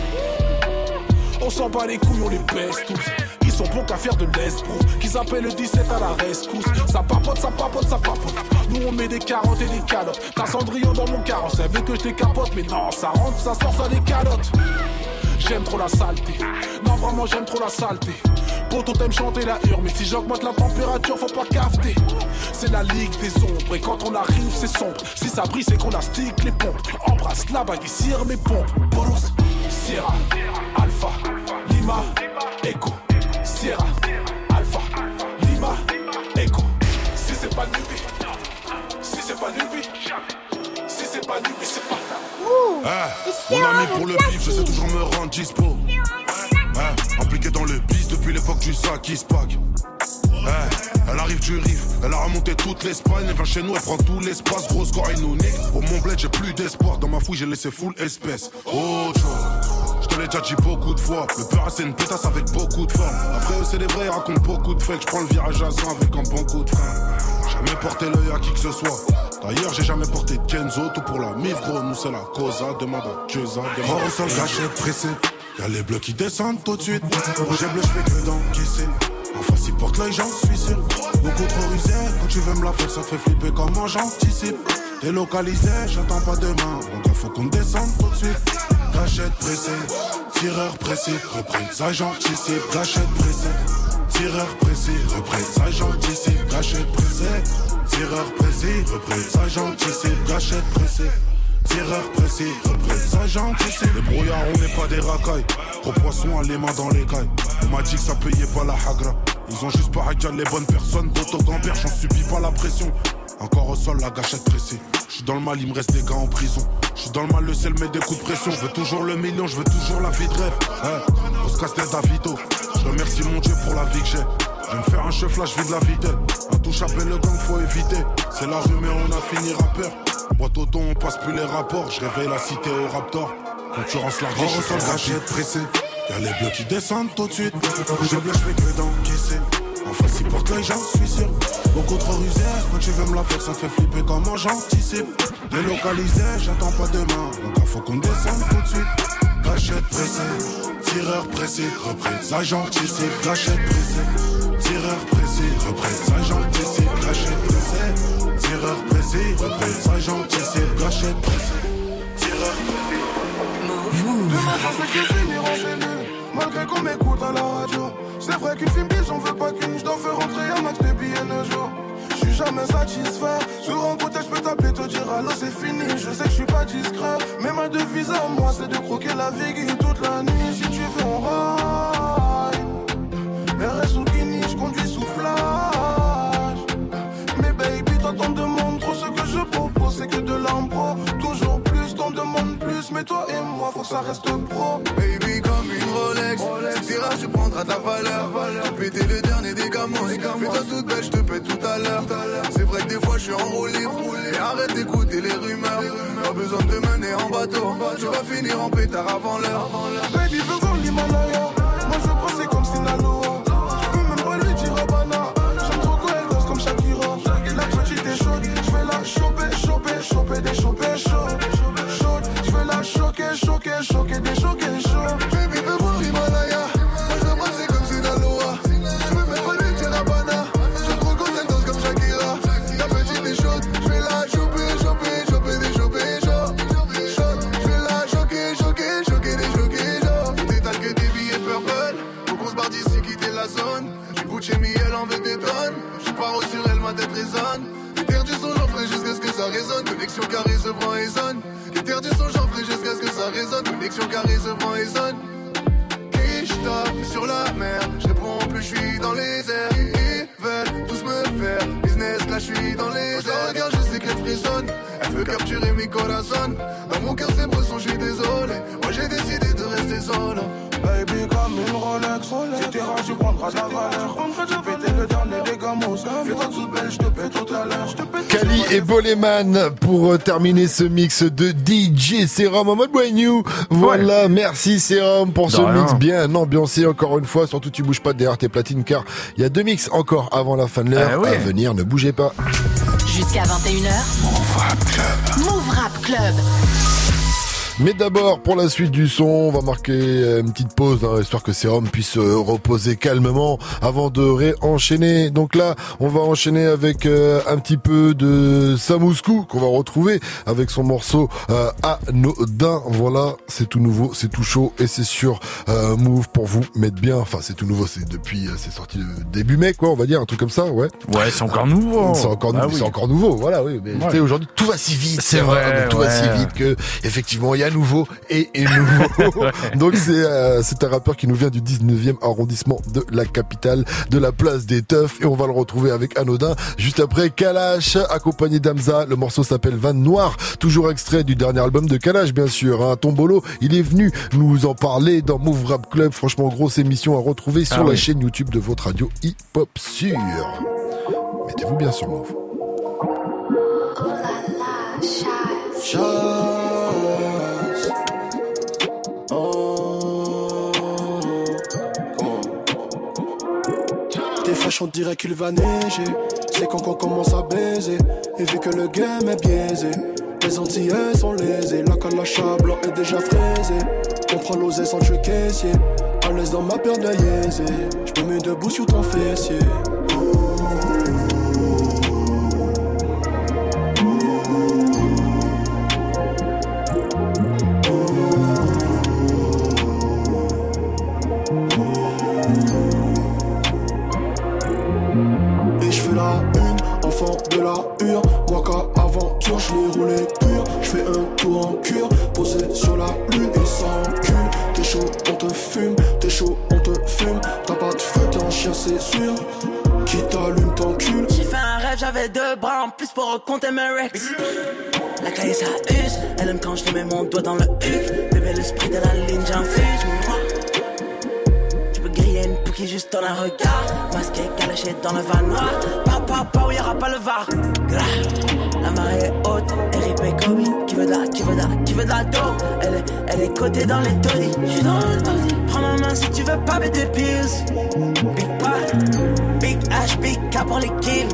[1.41, 3.05] On s'en bat les couilles, on les baisse tous.
[3.43, 6.65] Ils sont bons qu'à faire de l'esbrouf, qu'ils appellent le 17 à la rescousse.
[6.91, 8.33] Ça papote, ça papote, ça papote.
[8.69, 10.19] Nous on met des carottes et des calottes.
[10.35, 13.39] T'as Cendrillon dans mon carrosse, elle veut que je les capote, mais non, ça rentre,
[13.39, 14.51] ça sort, ça des calottes.
[15.39, 16.33] J'aime trop la saleté.
[16.85, 18.13] Non, vraiment, j'aime trop la saleté.
[18.69, 21.95] Poto t'aimes chanter la hurle, mais si j'augmente la température, faut pas cafeter.
[22.51, 24.97] C'est la ligue des ombres, et quand on arrive, c'est sombre.
[25.15, 26.75] Si ça brille, c'est qu'on a stick les pompes.
[27.05, 28.71] Embrasse la bague et mes pompes.
[28.91, 29.15] Boros,
[29.69, 30.13] Sierra,
[30.75, 31.09] Alpha,
[31.69, 32.03] Lima,
[32.63, 33.06] Echo.
[42.89, 45.75] Eh, mon ami pour le bif, je sais toujours me rendre dispo.
[45.89, 49.57] Eh, impliqué dans le bis depuis l'époque du sac pack.
[50.31, 53.25] Eh, elle arrive du riff, elle a remonté toute l'Espagne.
[53.27, 54.69] Elle vient chez nous, elle prend tout l'espace.
[54.69, 55.71] Gros score, elle nous nique.
[55.73, 56.97] Pour mon bled, j'ai plus d'espoir.
[56.97, 58.51] Dans ma fouille, j'ai laissé full espèce.
[58.65, 59.11] Oh.
[60.01, 61.27] Je te l'ai déjà dit beaucoup de fois.
[61.37, 63.15] Le peur, c'est une pétasse avec beaucoup de forme.
[63.35, 65.01] Après, eux, c'est des vrais, ils racontent beaucoup de fakes.
[65.01, 67.17] Je prends le virage à 100 avec un bon coup de frein.
[67.51, 69.26] Jamais porté l'œil à qui que ce soit.
[69.47, 70.89] D'ailleurs, j'ai jamais porté Kenzo.
[70.93, 71.55] Tout pour la mif.
[71.83, 72.73] Nous, c'est la causa.
[72.79, 73.61] Demande à Keza.
[73.77, 75.07] Demande au sol, cachette, pressé.
[75.59, 77.03] Y'a les bleus qui descendent tout de suite.
[77.37, 78.87] Rouge bleu, je fais que d'encaisser.
[79.37, 80.77] En face, il porte l'œil, j'en suis sûr.
[81.23, 81.93] Beaucoup trop rusé.
[82.21, 84.57] Quand tu veux me la faire, ça te fait flipper comment j'anticipe.
[85.01, 86.79] Délocalisé, j'attends pas demain.
[86.93, 88.51] Donc, il faut qu'on descende tout de suite.
[88.93, 89.71] Cachette pressée,
[90.33, 92.69] tireur pressé, reprise, j'anticipe.
[92.71, 93.47] Cachette pressée,
[94.09, 96.47] tireur pressé, reprise, j'anticipe.
[96.49, 97.43] Cachette pressée,
[97.97, 100.23] tireur pressé, reprise, j'anticipe.
[100.27, 101.09] Cachette pressée.
[101.65, 103.95] Tireur précis, reprise, j'anticipe.
[103.95, 105.45] Les brouillards, on n'est pas des racailles.
[105.85, 107.29] Au poisson, à les mains dans les cailles.
[107.63, 109.15] On m'a dit que ça payait pas la hagra.
[109.49, 111.09] Ils ont juste pas hackal les bonnes personnes.
[111.09, 112.91] D'auto gambert, j'en subis pas la pression.
[113.39, 114.79] Encore au sol, la gâchette pressée.
[115.09, 116.67] J'suis dans le mal, il me reste des gars en prison.
[116.95, 118.51] J'suis dans le mal, le ciel met des coups de pression.
[118.51, 120.53] Je veux toujours le million, je veux toujours la vie de rêve.
[120.83, 121.01] Hey,
[121.45, 122.37] on se casse tête Davido.
[122.75, 124.46] Je remercie mon Dieu pour la vie que j'ai.
[124.69, 126.07] Je me faire un chef là, je vis de
[126.51, 128.03] la touche appelle le gang, faut éviter.
[128.31, 129.91] C'est la rue, mais on a fini rappeur.
[130.37, 131.89] Boîte auto, on passe plus les rapports.
[131.89, 133.33] Je réveille la cité au Raptor.
[133.73, 135.59] Concurrence large, je suis gâchette pressé.
[136.09, 137.53] Y'a les bleus qui descendent tout de suite.
[138.01, 139.39] Je bleu, je fais que d'encaisser.
[139.89, 141.29] En face, il porte l'œil, j'en suis sûr.
[141.73, 145.07] Beaucoup trop rusé, quand tu veux me la faire, ça fait flipper comment j'anticipe.
[145.49, 147.31] Délocalisé, j'attends pas demain.
[147.43, 149.17] Donc il faut qu'on descende tout de suite.
[149.43, 153.23] Gâchette pressée, tireur pressé, reprise, j'anticipe.
[153.23, 154.26] Gâchette pressée,
[154.59, 156.89] tireur pressé, reprise, j'anticipe.
[157.01, 157.93] Gâchette pressée,
[158.39, 160.79] tireur pressé, reprise, j'anticipe.
[160.79, 161.61] Gâchette pressée,
[162.17, 162.87] tireur pressé.
[164.29, 166.05] Demain, j'en sais que finir en cellule.
[166.33, 167.91] Malgré qu'on m'écoute à la radio.
[168.19, 169.77] C'est vrai qu'une biche, j'en veux pas qu'une.
[169.77, 171.69] J'dois faire rentrer un max de billets un jour.
[172.15, 173.39] J'suis jamais satisfait.
[173.63, 175.85] Sur un côté, j'peux t'appeler, te dire allô, c'est fini.
[175.97, 177.17] Je sais que j'suis pas discret.
[177.41, 180.53] Mais ma devise à moi, c'est de croquer la vie toute la nuit.
[180.53, 182.26] Si tu veux, on ride.
[192.93, 194.81] Mais toi et moi, faut que ça reste pro.
[194.95, 198.31] Baby comme une Rolex, tirage du prendra de la valeur.
[198.63, 200.07] J'ai pété le dernier des gamos.
[200.07, 202.03] Fais-toi toute belle, je te pète tout à l'heure.
[202.51, 203.79] C'est vrai que des fois je suis enroulé.
[204.33, 205.81] Et arrête d'écouter les rumeurs.
[206.23, 207.75] Pas besoin de mener en bateau.
[207.99, 209.69] Tu vas finir en pétard avant l'heure.
[210.13, 211.49] Baby, voir l'Himalaya.
[211.87, 213.43] Moi je pense c'est comme Sinaloa.
[213.81, 215.33] Je peux même pas lui dire Habana.
[215.69, 217.17] J'aime trop quand elle danse comme Shakira.
[217.55, 220.86] La petite est chaude, je vais la choper, choper, choper, des choper
[223.83, 225.17] choquer, choquer, choquer, des choquer chaud.
[225.17, 225.36] Baby, veux
[254.55, 255.17] Prend et sonne.
[256.11, 257.81] Qui je sur la mer.
[257.99, 259.69] Je réponds plus, je suis dans les airs.
[259.75, 263.21] Ils veulent tous me faire business, là je suis dans les airs.
[263.25, 264.67] Je regarde, je sais qu'elle frissonne.
[265.01, 266.55] Elle veut capturer mes corazones.
[266.89, 268.55] Dans mon cœur, c'est bresson, je suis désolé.
[268.81, 270.41] Moi j'ai décidé de rester solo.
[270.81, 272.27] Baby, comme une Rolex,
[272.61, 274.17] si t'es tu prendras de la valeur.
[274.47, 275.97] J'ai pété le dernier des gamos.
[275.97, 277.87] Fais-toi toute belle, je te pète tout à l'heure.
[278.69, 283.43] Et Boleman pour euh, terminer ce mix de DJ Serum en mode brand new.
[283.69, 287.47] Voilà, merci Serum pour ce mix bien ambiancé encore une fois.
[287.47, 289.05] Surtout tu bouges pas derrière tes platines car
[289.37, 291.29] il y a deux mix encore avant la fin de l'heure ouais.
[291.29, 291.73] à venir.
[291.73, 292.33] Ne bougez pas.
[293.05, 294.23] Jusqu'à 21h.
[294.23, 295.45] Move Rap Club.
[295.45, 296.86] Move Rap Club.
[297.79, 301.21] Mais d'abord, pour la suite du son, on va marquer euh, une petite pause, hein,
[301.21, 305.29] histoire que Serum puisse euh, reposer calmement avant de réenchaîner.
[305.29, 310.19] Donc là, on va enchaîner avec euh, un petit peu de Samouskou qu'on va retrouver
[310.47, 312.81] avec son morceau euh, Anodin.
[312.87, 316.99] Voilà, c'est tout nouveau, c'est tout chaud et c'est sur euh, Move pour vous mettre
[316.99, 317.17] bien.
[317.17, 318.97] Enfin, c'est tout nouveau, c'est depuis, euh, c'est sorti
[319.31, 320.87] début mai, quoi, on va dire, un truc comme ça, ouais.
[321.13, 322.15] Ouais, c'est encore nouveau.
[322.15, 322.81] C'est encore, Ah oui.
[322.81, 323.79] encore nouveau, voilà, oui.
[323.83, 324.19] Mais Ouais.
[324.19, 325.21] aujourd'hui, tout va si vite.
[325.21, 329.45] C'est vrai, Tout va si vite que, effectivement, il y a nouveau et, et nouveau.
[329.75, 333.85] Donc c'est euh, c'est un rappeur qui nous vient du 19e arrondissement de la capitale,
[334.09, 337.97] de la place des Teufs et on va le retrouver avec Anodin juste après Kalash
[338.09, 339.05] accompagné d'Amza.
[339.05, 342.81] Le morceau s'appelle Van Noir, toujours extrait du dernier album de Kalash bien sûr.
[342.83, 342.95] Hein.
[342.95, 346.11] Tombolo, il est venu nous en parler dans Move Rap Club.
[346.13, 347.97] Franchement, grosse émission à retrouver sur Ah la oui.
[347.97, 350.17] chaîne YouTube de votre radio hip hop sûr.
[351.47, 352.33] Mettez-vous bien sur Move.
[364.57, 366.03] Des fraîches, on dirait qu'il va neiger.
[366.51, 367.99] C'est quand on commence à baiser.
[368.39, 369.91] Et vu que le game est biaisé,
[370.41, 371.83] les Antillais sont lésés.
[371.83, 373.75] La calacha blanc est déjà fraisé.
[374.33, 375.71] On prend l'osé sans tuer caissier.
[376.27, 377.03] À l'aise dans ma paire de.
[377.03, 379.59] Je me mets debout sur ton fessier.
[406.45, 409.33] On te fume T'as pas de feu, t'es un chien, c'est sûr
[410.05, 413.71] Qui t'allume ton cul J'ai fait un rêve, j'avais deux bras en plus pour compter
[413.71, 414.29] mes rex.
[415.23, 418.31] La caille ça use, elle aime quand je mets mon doigt dans le huc.
[418.31, 420.05] Bébé, l'esprit de la ligne, j'infuse.
[421.93, 424.09] Tu peux griller une pouquille juste dans un regard.
[424.13, 425.71] Masqué, calaché dans le van noir.
[426.05, 427.47] Papa, papa, où y'aura pas le var.
[428.81, 429.31] La marée
[430.87, 432.63] Qui veut de la, qui veut de la, qui veut de la dope.
[432.81, 434.51] Elle est, elle est cotée dans les toddies.
[434.65, 435.55] J'suis dans le taudis.
[435.67, 437.65] Prends ma main si tu veux pas mettre des pills.
[438.35, 441.27] Big Pat, Big H, Big K pour les kills.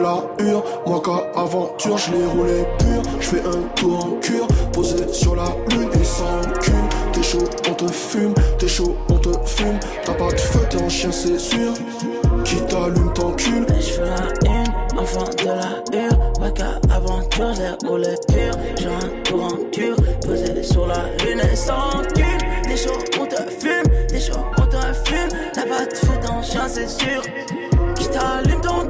[0.00, 3.02] La hure Moi qu'à aventure, je l'ai roulé pur.
[3.20, 6.72] Je fais un tour en cure, posé sur la lune Et sans cul,
[7.12, 9.78] t'es chaud, on te fume T'es chaud, on te fume.
[10.04, 11.72] T'as pas de feu, t'es un chien, c'est sûr.
[12.44, 17.88] Qui t'allume ton cul Je fais la une, enfant de la hure Waka aventure, j'ai
[17.88, 18.54] roulé pur.
[18.78, 23.26] J'ai un tour en cure, posé sur la lune Et sans cul, des chaud, on
[23.26, 24.76] te fume Des chaud, on te
[25.08, 25.28] fume.
[25.52, 27.22] T'as pas de feu, ton chien, c'est sûr.
[27.96, 28.88] Qui t'allume ton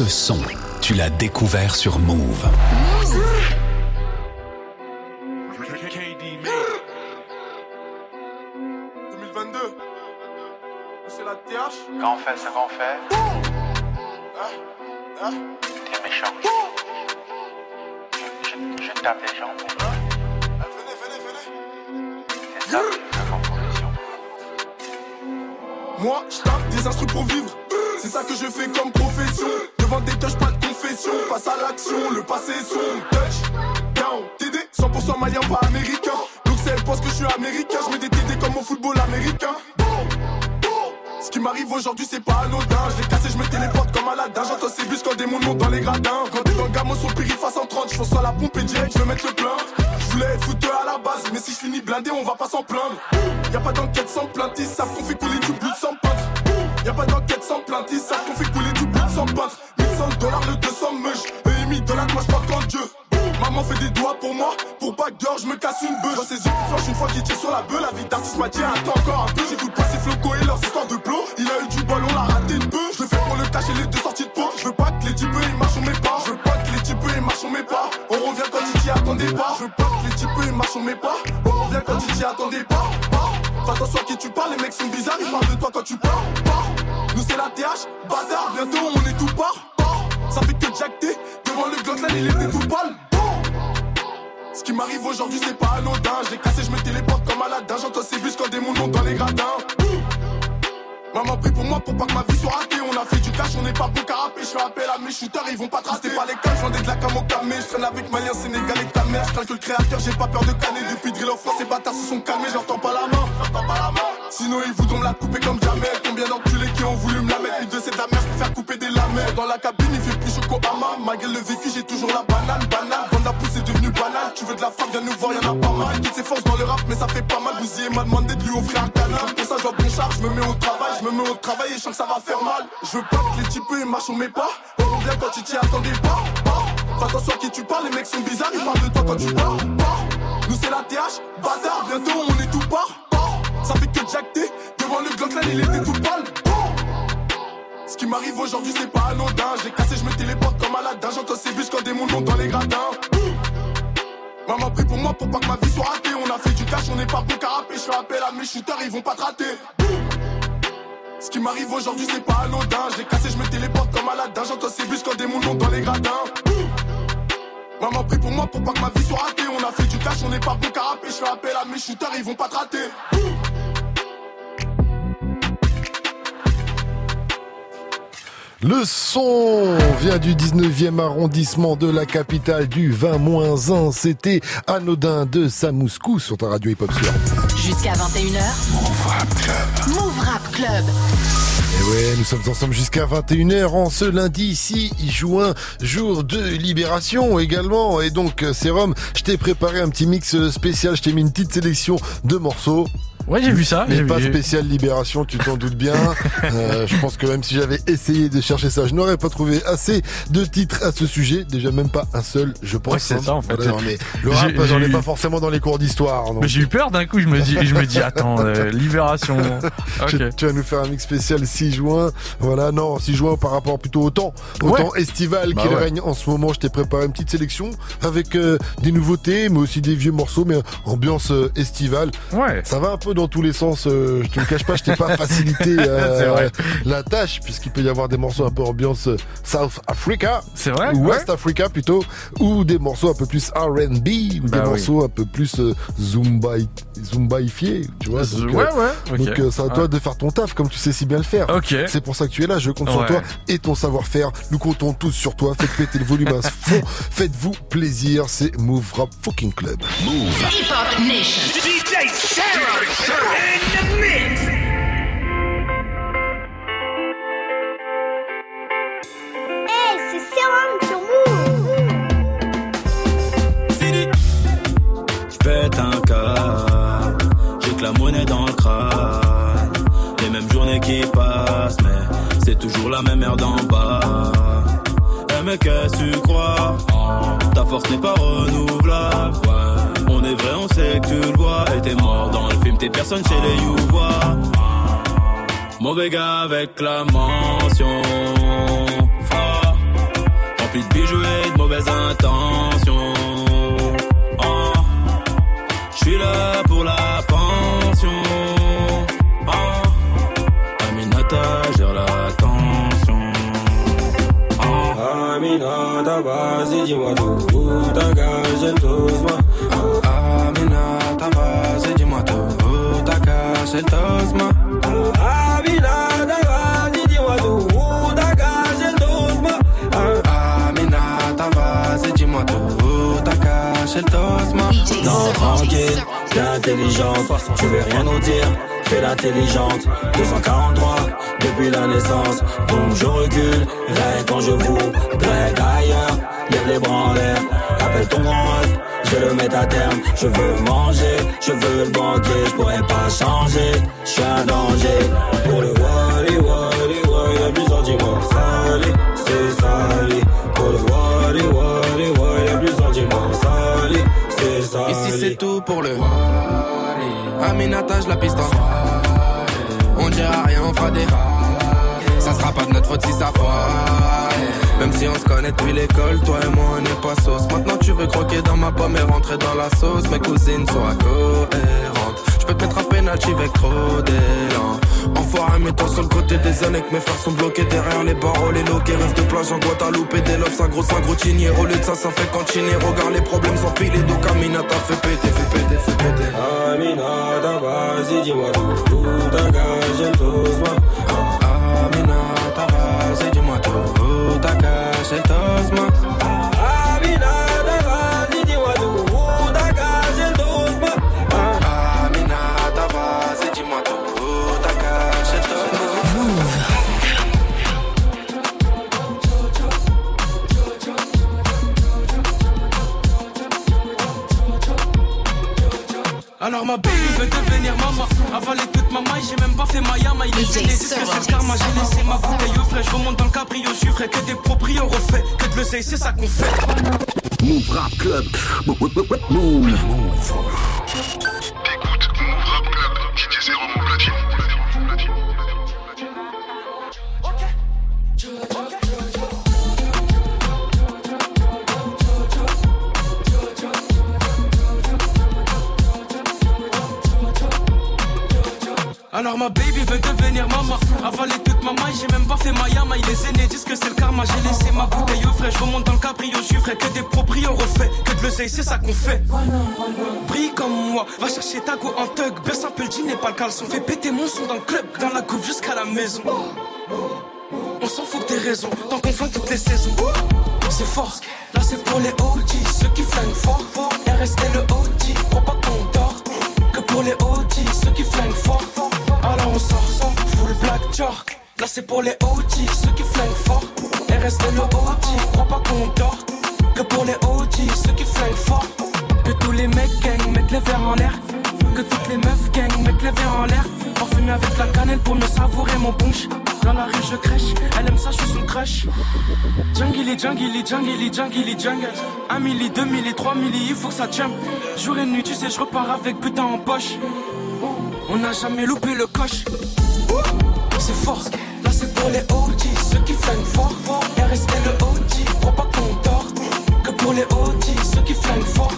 [0.00, 0.38] Ce son,
[0.80, 2.48] tu l'as découvert sur Move.
[107.40, 109.26] Camé Je traîne avec Malien, Sénégalais, ta mère.
[109.28, 112.20] Je le créateur, j'ai pas peur de canner Depuis drill France, ces bâtards se sont
[112.20, 115.60] calmés J'entends pas la main, pas la main Sinon ils voudront me la couper comme
[115.62, 117.62] jamais Combien d'enculés qui ont voulu me la mettre?
[117.62, 119.34] Une de c'est ta mère, je faire couper des lamelles.
[119.34, 122.22] Dans la cabine, il fait plus chaud qu'au hama Malgré le vécu, j'ai toujours la
[122.22, 123.06] banane, banane.
[123.12, 125.50] Vendre la pousse, c'est devenu banal Tu veux de la femme, viens nous voir, y'en
[125.50, 126.00] a pas mal.
[126.00, 127.54] Toutes ces forces dans le rap, mais ça fait pas mal.
[127.60, 130.30] Bousillé m'a demandé de lui offrir un canal Pour ça, je bon charge, je me
[130.30, 132.42] mets au travail Je me mets au travail et je sens que ça va faire
[132.42, 132.64] mal.
[132.82, 134.50] Je veux pas que les types ils marchent sur mes pas.
[134.78, 138.06] On revient quand tu t'y attendais pas Fais attention à qui tu parles, les mecs
[138.06, 139.58] sont bizarres Ils parlent de toi quand tu parles
[140.48, 142.88] Nous c'est la TH, bâtard, bientôt on est tout part.
[143.64, 146.24] Ça fait que jacter, devant le Glockland il était tout pâle.
[147.86, 149.54] Ce qui m'arrive aujourd'hui c'est pas anodin.
[149.62, 152.48] J'ai cassé, je me téléporte comme Aladdin J'entends ces bus quand des montent dans les
[152.48, 152.76] gradins.
[154.48, 156.10] Maman prie pour moi pour pas que ma vie soit ratée.
[156.14, 158.44] On a fait du cash, on n'est pas bon carapé Je fais appel à mes
[158.44, 159.58] shooters, ils vont pas te rater
[161.20, 162.88] Ce qui m'arrive aujourd'hui c'est pas anodin.
[162.96, 164.42] J'ai cassé, je me téléporte comme Aladdin.
[164.48, 166.24] J'entends ces bus quand des montent dans les gradins.
[167.80, 169.42] Maman prie pour moi pour pas que ma vie soit ratée.
[169.48, 171.78] On a fait du cash, on n'est pas bon carapé Je fais appel à mes
[171.78, 172.78] shooters, ils vont pas te rater
[178.62, 183.90] Le son vient du 19e arrondissement de la capitale du 20-1.
[183.90, 187.56] C'était Anodin de Samouskou sur ta radio hip-hop sur.
[187.56, 188.42] Jusqu'à 21h.
[188.74, 189.94] Move Rap Club.
[189.94, 190.84] Move Rap Club.
[190.84, 197.38] Et ouais, nous sommes ensemble jusqu'à 21h en ce lundi 6 juin, jour de libération
[197.38, 198.02] également.
[198.02, 201.54] Et donc, Sérum, je t'ai préparé un petit mix spécial, je t'ai mis une petite
[201.54, 202.86] sélection de morceaux.
[203.26, 203.86] Ouais, j'ai vu ça.
[203.88, 204.26] Mais pas vu.
[204.28, 205.94] spécial libération, tu t'en doutes bien.
[206.42, 209.62] Euh, je pense que même si j'avais essayé de chercher ça, je n'aurais pas trouvé
[209.66, 211.44] assez de titres à ce sujet.
[211.44, 212.94] Déjà même pas un seul, je pense.
[212.94, 213.20] Ouais, c'est hein.
[213.24, 213.54] ça, en fait.
[213.56, 213.72] Voilà,
[214.22, 216.32] le rap, J'ai- j'en ai pas forcément dans les cours d'histoire.
[216.40, 219.36] Mais j'ai eu peur d'un coup, je me dis, je me dis attends, euh, libération.
[220.08, 222.10] Tu- vas nous faire un mix spécial 6 juin.
[222.40, 224.80] Voilà, non, 6 juin par rapport plutôt au temps, au Ouais.
[224.82, 225.76] temps estival Bah qu'il ouais.
[225.82, 226.52] règne en ce moment.
[226.52, 227.70] Je t'ai préparé une petite sélection
[228.02, 232.10] avec euh, des nouveautés, mais aussi des vieux morceaux, mais ambiance euh, estivale.
[232.32, 232.62] Ouais.
[232.64, 233.86] Ça va un peu dans tous les sens.
[233.86, 236.48] euh, je te le cache pas, je t'ai pas facilité euh,
[236.84, 240.42] la tâche, puisqu'il peut y avoir des morceaux un peu ambiance euh, South Africa.
[240.54, 241.12] C'est vrai, Ou ouais.
[241.16, 242.04] West Africa plutôt,
[242.38, 244.08] ou des morceaux un peu plus R&B,
[244.42, 244.68] ou Bah des oui.
[244.70, 246.54] morceaux un peu plus euh, zumba,
[247.02, 248.22] zumbaifiés, tu vois.
[248.24, 249.16] Donc, ouais, euh, ouais, ok.
[249.18, 249.88] Donc euh, c'est à toi Ouais.
[249.88, 251.48] de faire ton taf comme tu sais si bien le faire.
[251.54, 251.74] Ok.
[251.86, 254.30] C'est pour ça que tu es là, je compte sur toi et ton savoir-faire.
[254.50, 255.54] Nous comptons tous sur toi.
[255.58, 256.80] Faites péter le volume à fond.
[257.10, 258.24] Faites-vous plaisir.
[258.28, 259.80] C'est Move Rap Fucking Club.
[260.04, 260.44] Move.
[277.80, 279.72] Que la monnaie dans le crâne.
[280.22, 284.32] Les mêmes journées qui passent, mais c'est toujours la même merde en bas.
[285.30, 286.76] Eh mais qu'est-ce que tu crois?
[287.54, 289.99] Ta force n'est pas renouvelable.
[290.30, 291.64] Est vrai, on sait que tu le vois.
[291.76, 294.36] Et t'es mort dans le film, t'es personne chez les Youvois.
[295.80, 298.02] Mauvais gars avec la mention.
[299.24, 299.74] Froid.
[300.60, 303.14] Rempli de bijoux et de mauvaises intentions.
[304.38, 304.72] Oh.
[305.92, 308.22] Je suis là pour la pension.
[309.48, 309.52] Oh.
[310.88, 311.42] Aminata
[311.76, 312.06] gère la
[312.38, 313.32] tension.
[314.60, 315.34] Oh.
[315.34, 317.46] Aminata, vas-y, dis-moi tout.
[317.48, 319.40] Tout ta gage, doucement.
[321.20, 322.34] Aminata, vas-y, dis-moi tout.
[322.58, 324.50] Tout ta gage, doucement.
[325.20, 327.66] Aminata, vas-y, dis-moi tout.
[327.68, 329.58] Tout ta gage, doucement.
[329.92, 333.20] Aminata, vas-y, dis-moi tout.
[333.24, 334.70] Ta cache, doucement.
[335.04, 337.32] Non, tranquille, t'es intelligente.
[337.56, 338.48] Tu veux rien nous dire,
[338.84, 339.86] fais l'intelligente.
[340.16, 340.96] 243
[341.40, 342.40] depuis la naissance.
[342.68, 346.16] Donc je recule, règle quand je voudrais ailleurs.
[346.50, 347.36] Lève les bras en l'air,
[347.78, 348.76] appelle ton grand ref,
[349.10, 350.00] je le mettre à terme.
[350.16, 353.72] Je veux manger, je veux le banquet, je pourrais pas changer.
[354.04, 355.00] Je suis un danger
[355.44, 357.40] pour le wally wally wally.
[357.40, 360.20] Y'a plus sentiments sali, c'est sali.
[360.54, 362.50] Pour le wally wally wally.
[362.50, 364.00] Y'a plus sentiments sali,
[364.36, 364.92] c'est sali.
[364.92, 365.96] Ici c'est tout pour le
[367.42, 368.36] Aminata, la piste
[369.98, 371.06] On dira rien, on fera des
[372.18, 374.28] Ça sera pas de notre faute si ça foire
[374.80, 377.76] Même si on se connaît depuis l'école, toi et moi on n'est pas sauce Maintenant
[377.76, 382.22] tu veux croquer dans ma pomme et rentrer dans la sauce Mes cousines sont cohérentes
[382.40, 384.80] Je peux te mettre un penalty avec trop d'élan
[385.16, 388.50] Enfoiré, mets-toi sur le côté des années que mes frères sont bloqués derrière les barreaux,
[388.52, 391.12] les loquets, rêve de plage en Guadeloupe et des lobes, un gros, un gros.
[391.12, 392.74] Au lieu de ça, ça fait cantiner.
[392.74, 396.30] Regarde les problèmes s'empiler, donc Aminata fait péter, fait péter, fait péter.
[397.62, 398.60] Vas-y, dis-moi tout.
[398.86, 399.04] Tout
[400.18, 401.29] tous moi.
[405.10, 405.22] Tout.
[405.22, 406.20] Tout tout.
[426.42, 429.98] Alors ma baby veut devenir maman Avaler toute ma maille, j'ai même pas fait ma
[429.98, 430.26] yama.
[430.26, 431.54] Il est ce que c'est le karma.
[431.56, 434.20] J'ai laissé ma bouteille au frais, je remonte dans le cabrio Je suis frais, que
[434.26, 437.44] des proprios refait Que de l'oseille, c'est ça qu'on fait.
[437.44, 438.24] Move Rap Club.
[439.30, 440.79] Move.
[459.20, 460.78] Alors ma baby veut devenir maman.
[461.04, 462.96] Avaler toute ma maille, j'ai même pas fait ma yama.
[462.96, 464.24] Il est aîné, disent que c'est le karma.
[464.24, 466.86] J'ai laissé ma bouteille au frais, je remonte dans le cabrio Je suis frais, que
[466.94, 467.90] des proprios refait.
[468.06, 469.20] Que de l'oseille, c'est ça qu'on fait.
[470.26, 473.16] Brille comme moi, va chercher ta go en tug Baisse un peu le jean et
[473.16, 473.66] pas le caleçon.
[473.66, 476.22] Fais péter mon son dans le club Dans la coupe jusqu'à la maison.
[477.82, 478.70] On s'en fout des raisons.
[478.88, 479.96] Tant qu'on fait toutes les saisons.
[480.70, 481.20] C'est fort,
[481.52, 482.48] là c'est pour les OG
[482.80, 483.60] Ceux qui flinguent fort
[484.06, 486.22] RST le OG, crois pas qu'on dort.
[486.72, 487.52] Que pour les OG,
[487.84, 488.62] ceux qui flinguent fort
[489.22, 491.24] alors on sort, full black jar.
[491.58, 493.64] Là c'est pour les OG, ceux qui flinguent fort.
[494.08, 496.18] RST le OG, crois pas qu'on dort.
[496.74, 498.66] Que pour les OG, ceux qui flinguent fort.
[499.24, 501.12] Que tous les mecs gang mettent les verres en l'air.
[501.74, 503.64] Que toutes les meufs gang mettent les verres en l'air.
[503.94, 506.28] Parfumé avec la cannelle pour me savourer mon punch.
[506.62, 508.86] Dans la rue je crèche, elle aime ça, je suis son crush.
[509.74, 511.88] Jungle, jungle, jungle, jungle, jungle.
[512.28, 514.32] Un milli, deux milli, trois milli, il faut que ça jump.
[514.76, 516.96] Jour et nuit, tu sais, je repars avec putain en poche.
[518.12, 519.44] On n'a jamais loupé le coche.
[520.78, 521.22] C'est fort,
[521.62, 523.72] là c'est pour les OG, ceux qui flinguent fort.
[524.18, 526.26] RST le OG, crois pas qu'on dort.
[526.82, 528.72] Que pour les OG, ceux qui flinguent fort.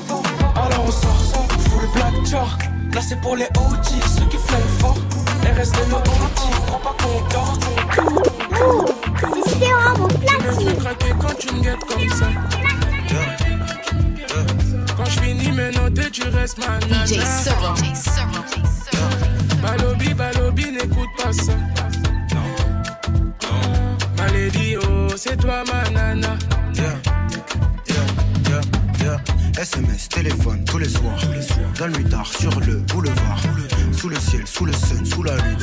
[0.57, 2.59] Alors on sort, full black jar.
[2.93, 3.85] Là c'est pour les OG,
[4.19, 4.97] ceux qui flinguent fort.
[5.45, 7.59] RST le OG, crois pas qu'on dort.
[9.47, 10.77] C'est mon Tu me platine.
[10.77, 12.27] craquer quand tu me guettes comme ça.
[14.97, 17.07] Quand je finis mes notes, tu restes ma nana.
[17.07, 18.42] DJ Servo.
[19.63, 21.53] Balobi, Balobi, n'écoute pas ça.
[24.17, 26.37] Malédie, oh, c'est toi ma nana.
[29.63, 31.21] SMS, téléphone, tous les soirs.
[31.79, 33.41] Dans le nuit tard, sur le boulevard.
[33.93, 35.57] Sous le ciel, sous le sun, sous la lune.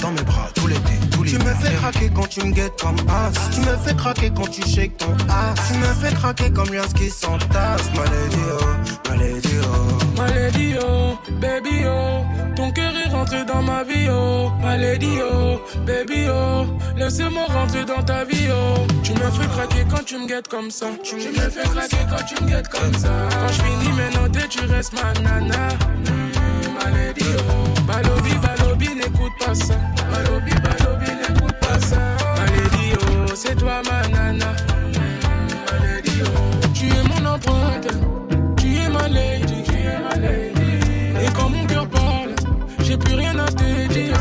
[0.00, 2.96] Dans mes bras, tout l'été, tout Tu me fais craquer quand tu me guettes comme
[3.08, 3.32] as.
[3.50, 5.58] Tu me fais craquer quand tu shakes ton ass.
[5.66, 7.90] Tu me fais craquer comme Lias qui s'entasse.
[7.96, 10.02] Maladie, oh, maladie, oh.
[10.84, 12.24] Oh, baby, oh.
[12.62, 16.64] Ton cœur est rentré dans ma vie, oh, ma lady, oh, baby, oh.
[16.96, 18.86] Laissez-moi rentrer dans ta vie, oh.
[19.02, 20.86] Tu me fais craquer quand tu me guettes comme ça.
[21.02, 23.08] Tu me fais craquer quand tu me guettes comme ça.
[23.30, 25.70] Quand je finis mes notes, tu restes ma nana.
[26.06, 27.80] Mmh, oh.
[27.84, 29.74] Balobi, balobi, n'écoute pas ça.
[30.12, 31.98] Balobi, balobi, n'écoute pas ça.
[32.36, 34.46] Ma lady, oh, c'est toi ma nana.
[34.46, 34.98] Mmh,
[36.22, 36.66] oh.
[36.72, 37.88] Tu es mon empreinte,
[38.56, 39.41] tu es ma lady.
[42.92, 44.16] j'ai plus rien à te dire.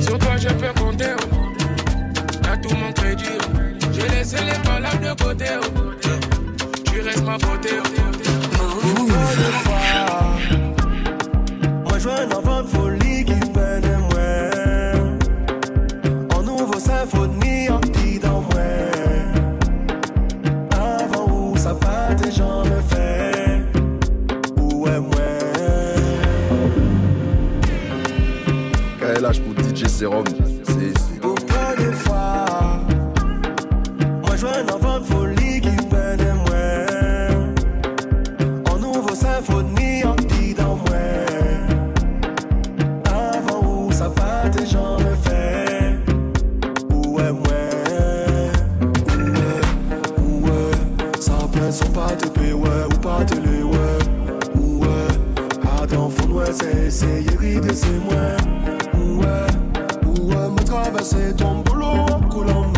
[0.00, 1.14] Sur toi, je peux compter.
[2.42, 3.24] T'as tout mon crédit.
[3.42, 3.86] Oh.
[3.92, 5.44] J'ai laissé les palabres de côté.
[5.60, 5.92] Oh.
[6.90, 7.70] Tu restes ma beauté.
[8.58, 8.86] Oh.
[8.86, 9.06] Mmh.
[30.04, 30.24] Pour Serum.
[30.64, 31.20] C'est, c'est.
[31.20, 32.44] Pourquoi des fois
[34.22, 36.76] Moi je veux un enfant de folie qui peine et moi
[38.72, 40.96] En nouveau symphonie en petit dans moi
[43.04, 45.96] Avant où ça va tes gens me fait
[46.94, 48.50] Ouais ouais
[49.16, 49.62] Ouais
[50.42, 53.98] Ouais Ça plaît son pas te payer ouais Ou pas te les ouais.
[54.56, 55.08] Ouais
[55.82, 57.95] Adam fond ouais c'est essayer de c'est
[60.86, 62.75] Ouais me traverser ton boulot en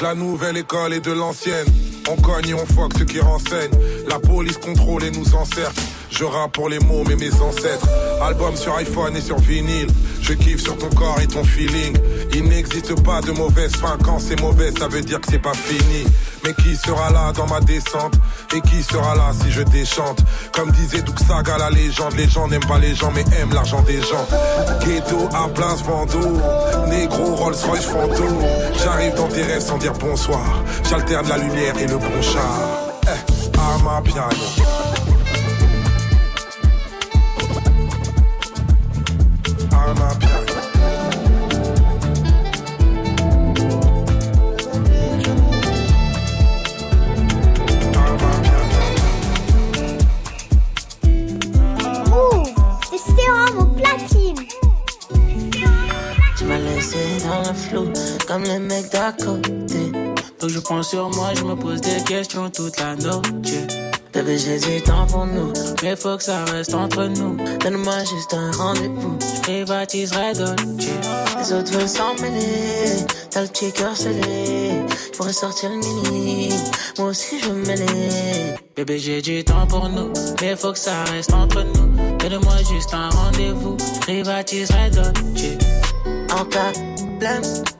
[0.00, 1.66] La nouvelle école et de l'ancienne.
[2.08, 3.76] On cogne et on foque ceux qui renseignent.
[4.08, 5.80] La police contrôle et nous encercle.
[6.10, 7.88] Je rappe pour les mots, mais mes ancêtres.
[8.22, 9.88] Album sur iPhone et sur vinyle.
[10.22, 11.96] Je kiffe sur ton corps et ton feeling.
[12.34, 13.96] Il n'existe pas de mauvaise fin.
[14.04, 16.04] Quand c'est mauvais, ça veut dire que c'est pas fini.
[16.44, 18.14] Mais qui sera là dans ma descente?
[18.54, 20.20] Et qui sera là si je déchante?
[20.52, 22.14] Comme disait Duxaga, la légende.
[22.16, 24.26] Les gens n'aiment pas les gens, mais aiment l'argent des gens.
[24.84, 26.40] Ghetto à Place Vendôme.
[26.88, 28.44] Négro Rolls Royce fantôme.
[28.82, 30.62] J'arrive dans tes rêves sans dire bonsoir.
[30.88, 32.60] J'alterne la lumière et le bon char.
[33.04, 34.28] Eh, à ma piano.
[57.54, 57.92] Flou,
[58.26, 59.92] comme les mecs d'à côté.
[60.40, 63.66] Donc je prends sur moi, je me pose des questions toute la nuit.
[64.12, 67.36] Bébé, j'ai du temps pour nous, mais faut que ça reste entre nous.
[67.58, 70.88] Donne-moi juste un rendez-vous, je privatiserai Dolce.
[71.38, 74.72] Les autres veulent s'en mêler, t'as le petit cœur scellé.
[75.12, 76.48] Je pourrais sortir le mini,
[76.98, 78.54] moi aussi je mêler.
[78.74, 82.18] Bébé, j'ai du temps pour nous, mais faut que ça reste entre nous.
[82.18, 85.58] Donne-moi juste un rendez-vous, je privatiserai Dolce.
[86.32, 86.72] En cas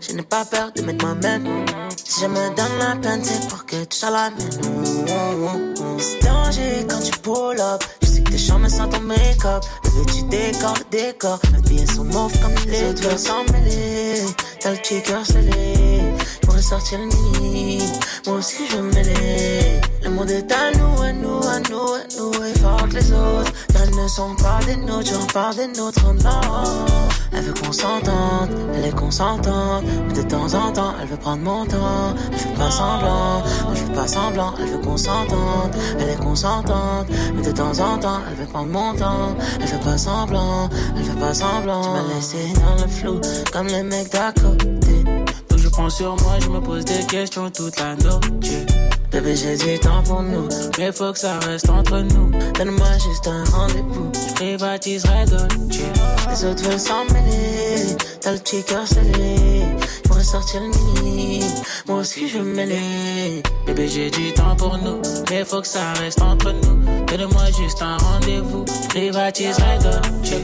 [0.01, 1.65] je n'ai pas peur de mettre moi-même.
[1.97, 5.75] Si je me donne la peine, c'est pour que tu sois la mienne.
[5.99, 7.85] C'est danger quand tu pull up.
[8.03, 9.63] Je sais que tes chambres sans ton make-up.
[9.85, 11.41] Le tu décor, le décor.
[11.53, 14.23] Mes billets sont mauves comme les autres s'en mêler.
[14.61, 16.01] T'as le petit cœur scellé.
[16.43, 17.83] Je pourrais sortir le mini.
[18.27, 19.81] Moi aussi je me mêler.
[20.03, 22.45] Le monde est à nous, à nous, à nous, à nous.
[22.45, 23.53] Et fort que les autres.
[23.97, 26.87] Ne sont pas des nôtres, j'en parle des nôtres, non.
[27.33, 29.85] Elle veut qu'on s'entende, elle est consentante.
[30.07, 32.15] Mais de temps en temps, elle veut prendre mon temps.
[32.33, 33.43] Elle fait pas semblant,
[33.75, 34.55] je fais pas semblant.
[34.59, 37.07] Elle veut qu'on s'entende, elle est consentante.
[37.35, 39.37] Mais de temps en temps, elle veut prendre mon temps.
[39.61, 41.83] Elle fait pas semblant, elle fait pas semblant.
[41.83, 43.21] Tu m'as laissé dans le flou,
[43.53, 45.05] comme les mecs d'à côté.
[45.51, 48.68] Donc je prends sur moi, je me pose des questions toute la nuit.
[49.11, 50.49] Bébé, j'ai du temps pour nous,
[50.79, 52.31] mais faut que ça reste entre nous.
[52.59, 55.25] Donne-moi juste un rendez-vous, je privatiserai.
[55.25, 59.63] Les autres veulent s'en mêler, t'as le petit cœur scellé.
[60.05, 61.41] Ils pourraient sortir le mini,
[61.87, 63.43] moi aussi je mêler.
[63.67, 65.01] Bébé, j'ai du temps pour nous,
[65.31, 67.07] mais faut que ça reste entre nous.
[67.07, 70.35] Donne-moi juste un rendez-vous, je privatiserai Dolce.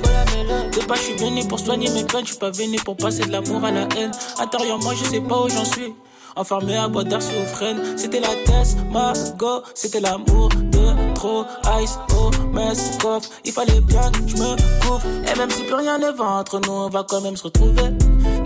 [0.73, 3.27] De pas, je suis venu pour soigner mes peines, je suis pas venu pour passer
[3.27, 4.12] de l'amour à la haine.
[4.39, 5.95] Intérieurement, je sais pas où j'en suis.
[6.37, 7.78] Enfermé à boîte d'air sous freine.
[7.97, 8.28] C'était la
[8.91, 9.62] ma go.
[9.74, 11.45] C'était l'amour de trop.
[11.80, 13.28] Ice, oh, mess, coffre.
[13.45, 15.03] Il fallait bien que je me couvre.
[15.32, 17.91] Et même si plus rien ne va entre nous, on va quand même se retrouver.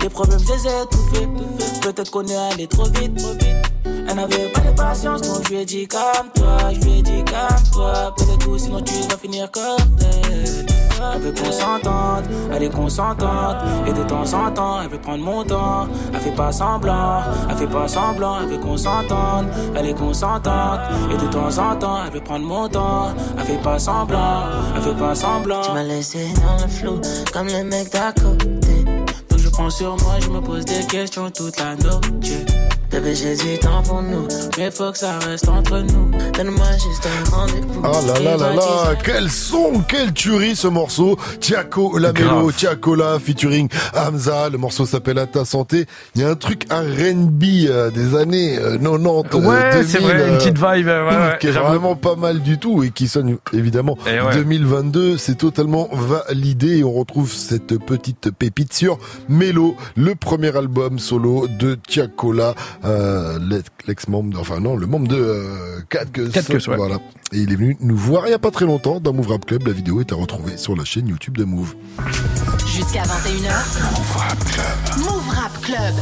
[0.01, 1.79] Les problèmes, je les ai.
[1.81, 3.71] Peut-être qu'on est allé trop vite, trop vite.
[3.85, 6.57] Elle n'avait pas de patience, donc je lui ai dit calme-toi.
[6.73, 8.13] Je lui ai dit calme-toi.
[8.17, 10.88] Peu de tout, sinon tu vas finir comme elle.
[11.15, 13.57] Elle veut qu'on s'entende, elle est consentante.
[13.87, 15.87] Et de temps en temps, elle veut prendre mon temps.
[16.13, 18.37] Elle fait pas semblant, elle fait pas semblant.
[18.41, 20.79] Elle veut qu'on s'entende, elle est consentante.
[21.11, 23.13] Et de temps en temps, elle veut prendre mon temps.
[23.37, 24.43] Elle fait pas semblant,
[24.75, 25.61] elle fait pas semblant.
[25.61, 28.83] Tu m'as laissé dans le flou, comme les mecs d'à côté.
[29.29, 32.68] Donc je prends sur moi, je me pose des questions toute la noche.
[32.91, 34.27] Bébé, j'ai du temps pour nous,
[34.57, 36.09] mais faut que ça reste entre nous.
[36.35, 37.81] Donne-moi juste un rendez-vous.
[37.83, 41.15] Ah là là là là, quel son, quelle tuerie ce morceau.
[41.39, 42.53] Tiako Lamelo, Grave.
[42.55, 44.49] Tiakola featuring Hamza.
[44.49, 45.85] Le morceau s'appelle À ta santé.
[46.15, 49.35] Il y a un truc R&B euh, des années euh, 90.
[49.35, 52.15] euh, Ouais, 2000, c'est vrai, une euh, petite vibe, ouais, ouais, qui est vraiment pas
[52.15, 54.33] mal du tout et qui sonne évidemment Et ouais.
[54.33, 55.17] 2022.
[55.17, 61.47] C'est totalement validé et on retrouve cette petite pépite sur Mélo, le premier album solo
[61.47, 62.55] de Tiakola,
[62.85, 66.29] euh, l'ex- l'ex-membre, enfin non, le membre de euh, Cat Cus.
[66.29, 66.75] Cat Cus, ouais.
[66.77, 66.95] Voilà.
[67.31, 69.45] Et il est venu nous voir il y a pas très longtemps dans Move Rap
[69.45, 69.67] Club.
[69.67, 71.75] La vidéo est à retrouver sur la chaîne YouTube de Move.
[72.65, 73.51] Jusqu'à 21h.
[73.91, 75.05] Move Rap Club.
[75.05, 75.93] Move Rap Club.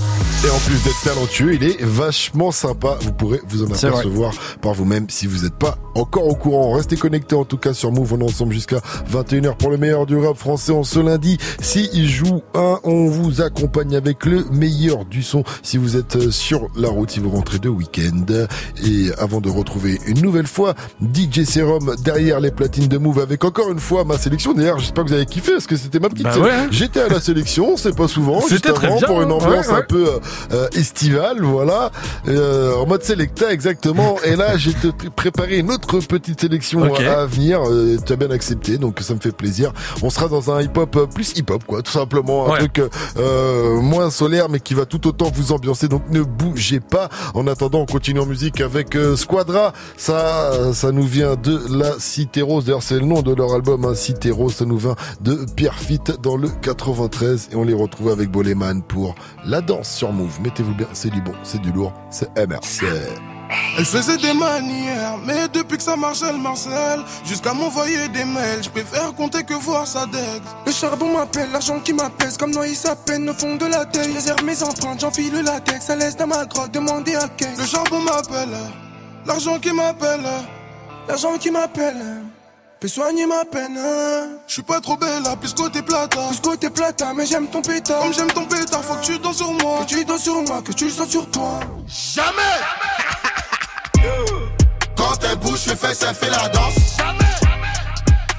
[0.45, 2.97] Et en plus d'être talentueux, il est vachement sympa.
[3.01, 6.73] Vous pourrez vous en apercevoir par vous-même si vous n'êtes pas encore au courant.
[6.73, 8.13] Restez connectés en tout cas sur Move.
[8.13, 8.81] On est ensemble jusqu'à
[9.11, 11.37] 21h pour le meilleur du rap français en ce lundi.
[11.59, 15.43] Si il joue un, on vous accompagne avec le meilleur du son.
[15.63, 18.47] Si vous êtes euh, sur la route, si vous rentrez de week-end.
[18.85, 23.43] Et avant de retrouver une nouvelle fois DJ Serum derrière les platines de Move avec
[23.43, 24.53] encore une fois ma sélection.
[24.53, 26.67] D'ailleurs, j'espère que vous avez kiffé parce que c'était ma petite Bah ouais, hein.
[26.69, 28.41] J'étais à la sélection, c'est pas souvent.
[28.41, 29.36] C'était très bien, pour une hein.
[29.38, 29.79] Ambiance Ouais, ouais.
[29.79, 30.19] un peu euh,
[30.53, 31.91] euh, estivale, voilà,
[32.27, 34.17] euh, en mode sélecta exactement.
[34.25, 34.71] Et là, j'ai
[35.15, 37.61] préparé une autre petite sélection à venir.
[37.67, 39.71] Euh, tu as bien accepté, donc ça me fait plaisir.
[40.01, 42.59] On sera dans un hip-hop euh, plus hip-hop, quoi, tout simplement, un Ouais.
[42.59, 42.81] truc
[43.17, 45.88] euh, moins solaire, mais qui va tout autant vous ambiancer.
[45.88, 47.09] Donc ne bougez pas.
[47.33, 49.73] En attendant, on continue en musique avec Squadra.
[49.97, 52.65] Ça, ça nous vient de la Cité Rose.
[52.65, 54.55] D'ailleurs, c'est le nom de leur album, hein, Cité Rose.
[54.55, 58.81] Ça nous vient de Pierre Fit dans le 93 et on les retrouve avec Boleman
[58.81, 59.15] pour
[59.45, 60.41] la danse sur Move.
[60.41, 62.86] Mettez-vous bien, c'est du bon, c'est du lourd, c'est MRC.
[63.78, 67.01] Elle faisait des manières, mais depuis que ça marche, elle marcelle.
[67.25, 70.41] Jusqu'à m'envoyer des mails, je préfère compter que voir sa deck.
[70.65, 74.09] Le charbon m'appelle, l'argent qui m'apaise, comme noyé sa peine au fond de la tête.
[74.13, 77.55] Les heures mes empreintes, j'enfile le latex, ça laisse dans ma grotte, demandez à quel.
[77.57, 78.49] Le charbon m'appelle,
[79.25, 80.25] l'argent qui m'appelle,
[81.07, 82.23] l'argent qui m'appelle.
[82.80, 83.80] Peut soigner ma peine,
[84.47, 86.28] Je suis pas trop belle, plus côté plata.
[86.28, 88.01] Plus côté plata, mais j'aime ton pétard.
[88.01, 89.80] Comme j'aime ton pétard, faut que tu danses sur moi.
[89.80, 91.59] Que tu danses sur moi, que tu le sens sur toi.
[91.88, 92.38] Jamais
[94.95, 96.97] Quand elle bouge, je fais, ça fait la danse.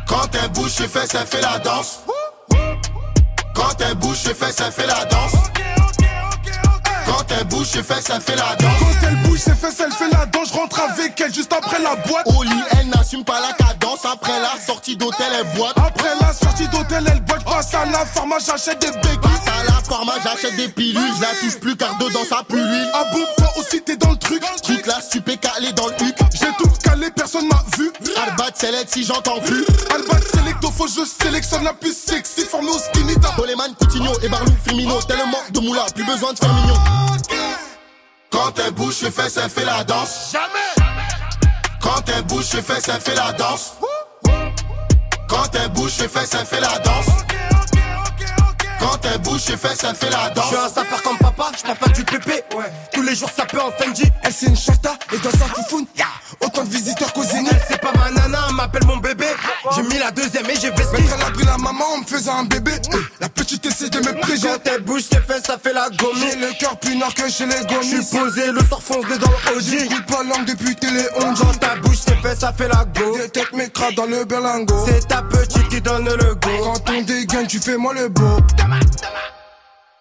[0.06, 2.00] Quand elle bouge, je fais, ça fait la danse.
[3.56, 5.47] Quand elle bouge, je fais, ça fait la danse.
[7.28, 8.78] Quand elle bouge, je fais, ça fait la danse.
[8.80, 11.78] Quand elle bouge ses fesses, elle fait la danse, je rentre avec elle juste après
[11.82, 12.26] la boîte.
[12.26, 14.04] Au lit, elle n'assume pas la cadence.
[14.04, 15.76] Après la sortie d'hôtel, elle boite.
[15.76, 19.47] Après la sortie d'hôtel, elle boite, passe à la pharma, j'achète des béquilles.
[19.88, 21.00] Pharma, j'achète des pilules.
[21.16, 22.90] Je la touche plus car dedans ça pue l'huile.
[22.92, 24.42] Ah bon, toi aussi t'es dans le truc.
[24.62, 26.16] Toute la stupé calé dans le huc.
[26.34, 27.90] J'ai tout calé, personne m'a vu.
[28.16, 29.64] Albat select si j'entends plus.
[29.94, 33.34] Albat selecto, faut que je sélectionne la plus sexy, formée au skinny tap.
[33.36, 35.00] Coleman, Coutinho et Barlou, Firmino.
[35.02, 36.76] Tellement de moula, plus besoin de faire mignon.
[38.30, 40.32] Quand elle bouge, je fais, ça fait la danse.
[40.32, 40.88] Jamais
[41.80, 43.72] Quand elle bouge, je fais, ça fait la danse.
[45.28, 47.06] Quand elle bouge, je fais, ça fait la danse.
[48.80, 50.46] Quand elle bouge, je fais, ça fait la danse.
[50.50, 52.42] Je suis un sapeur comme papa, je pas du pépé.
[52.56, 52.70] Ouais.
[52.92, 54.04] Tous les jours ça peut en Fendi.
[54.22, 56.06] Elle c'est une chata et dans sa foufoune, y'a
[56.40, 57.52] autant de visiteurs qu'au Zénith.
[57.68, 59.26] C'est pas ma nana, elle m'appelle mon bébé.
[59.74, 61.00] J'ai mis la deuxième et j'ai vesqué.
[61.02, 62.72] Mettre à l'abri la maman en me faisant un bébé.
[63.20, 64.48] La petite essaie de me préger.
[64.48, 66.16] Quand elle bouge ses fesses, ça fait la gomme.
[66.20, 68.04] J'ai le cœur plus noir que chez les Je gomis.
[68.04, 69.62] suis posé, le sort fonce dans le OG.
[69.80, 73.16] J'écoute pas langue depuis télé 11 Quand ta bouche ses fesses, ça fait la go.
[73.16, 74.84] Des têtes m'écrasent dans le berlingot.
[74.86, 76.50] C'est ta petite qui donne le go.
[76.62, 78.38] Quand on dégaine, tu fais moi le beau.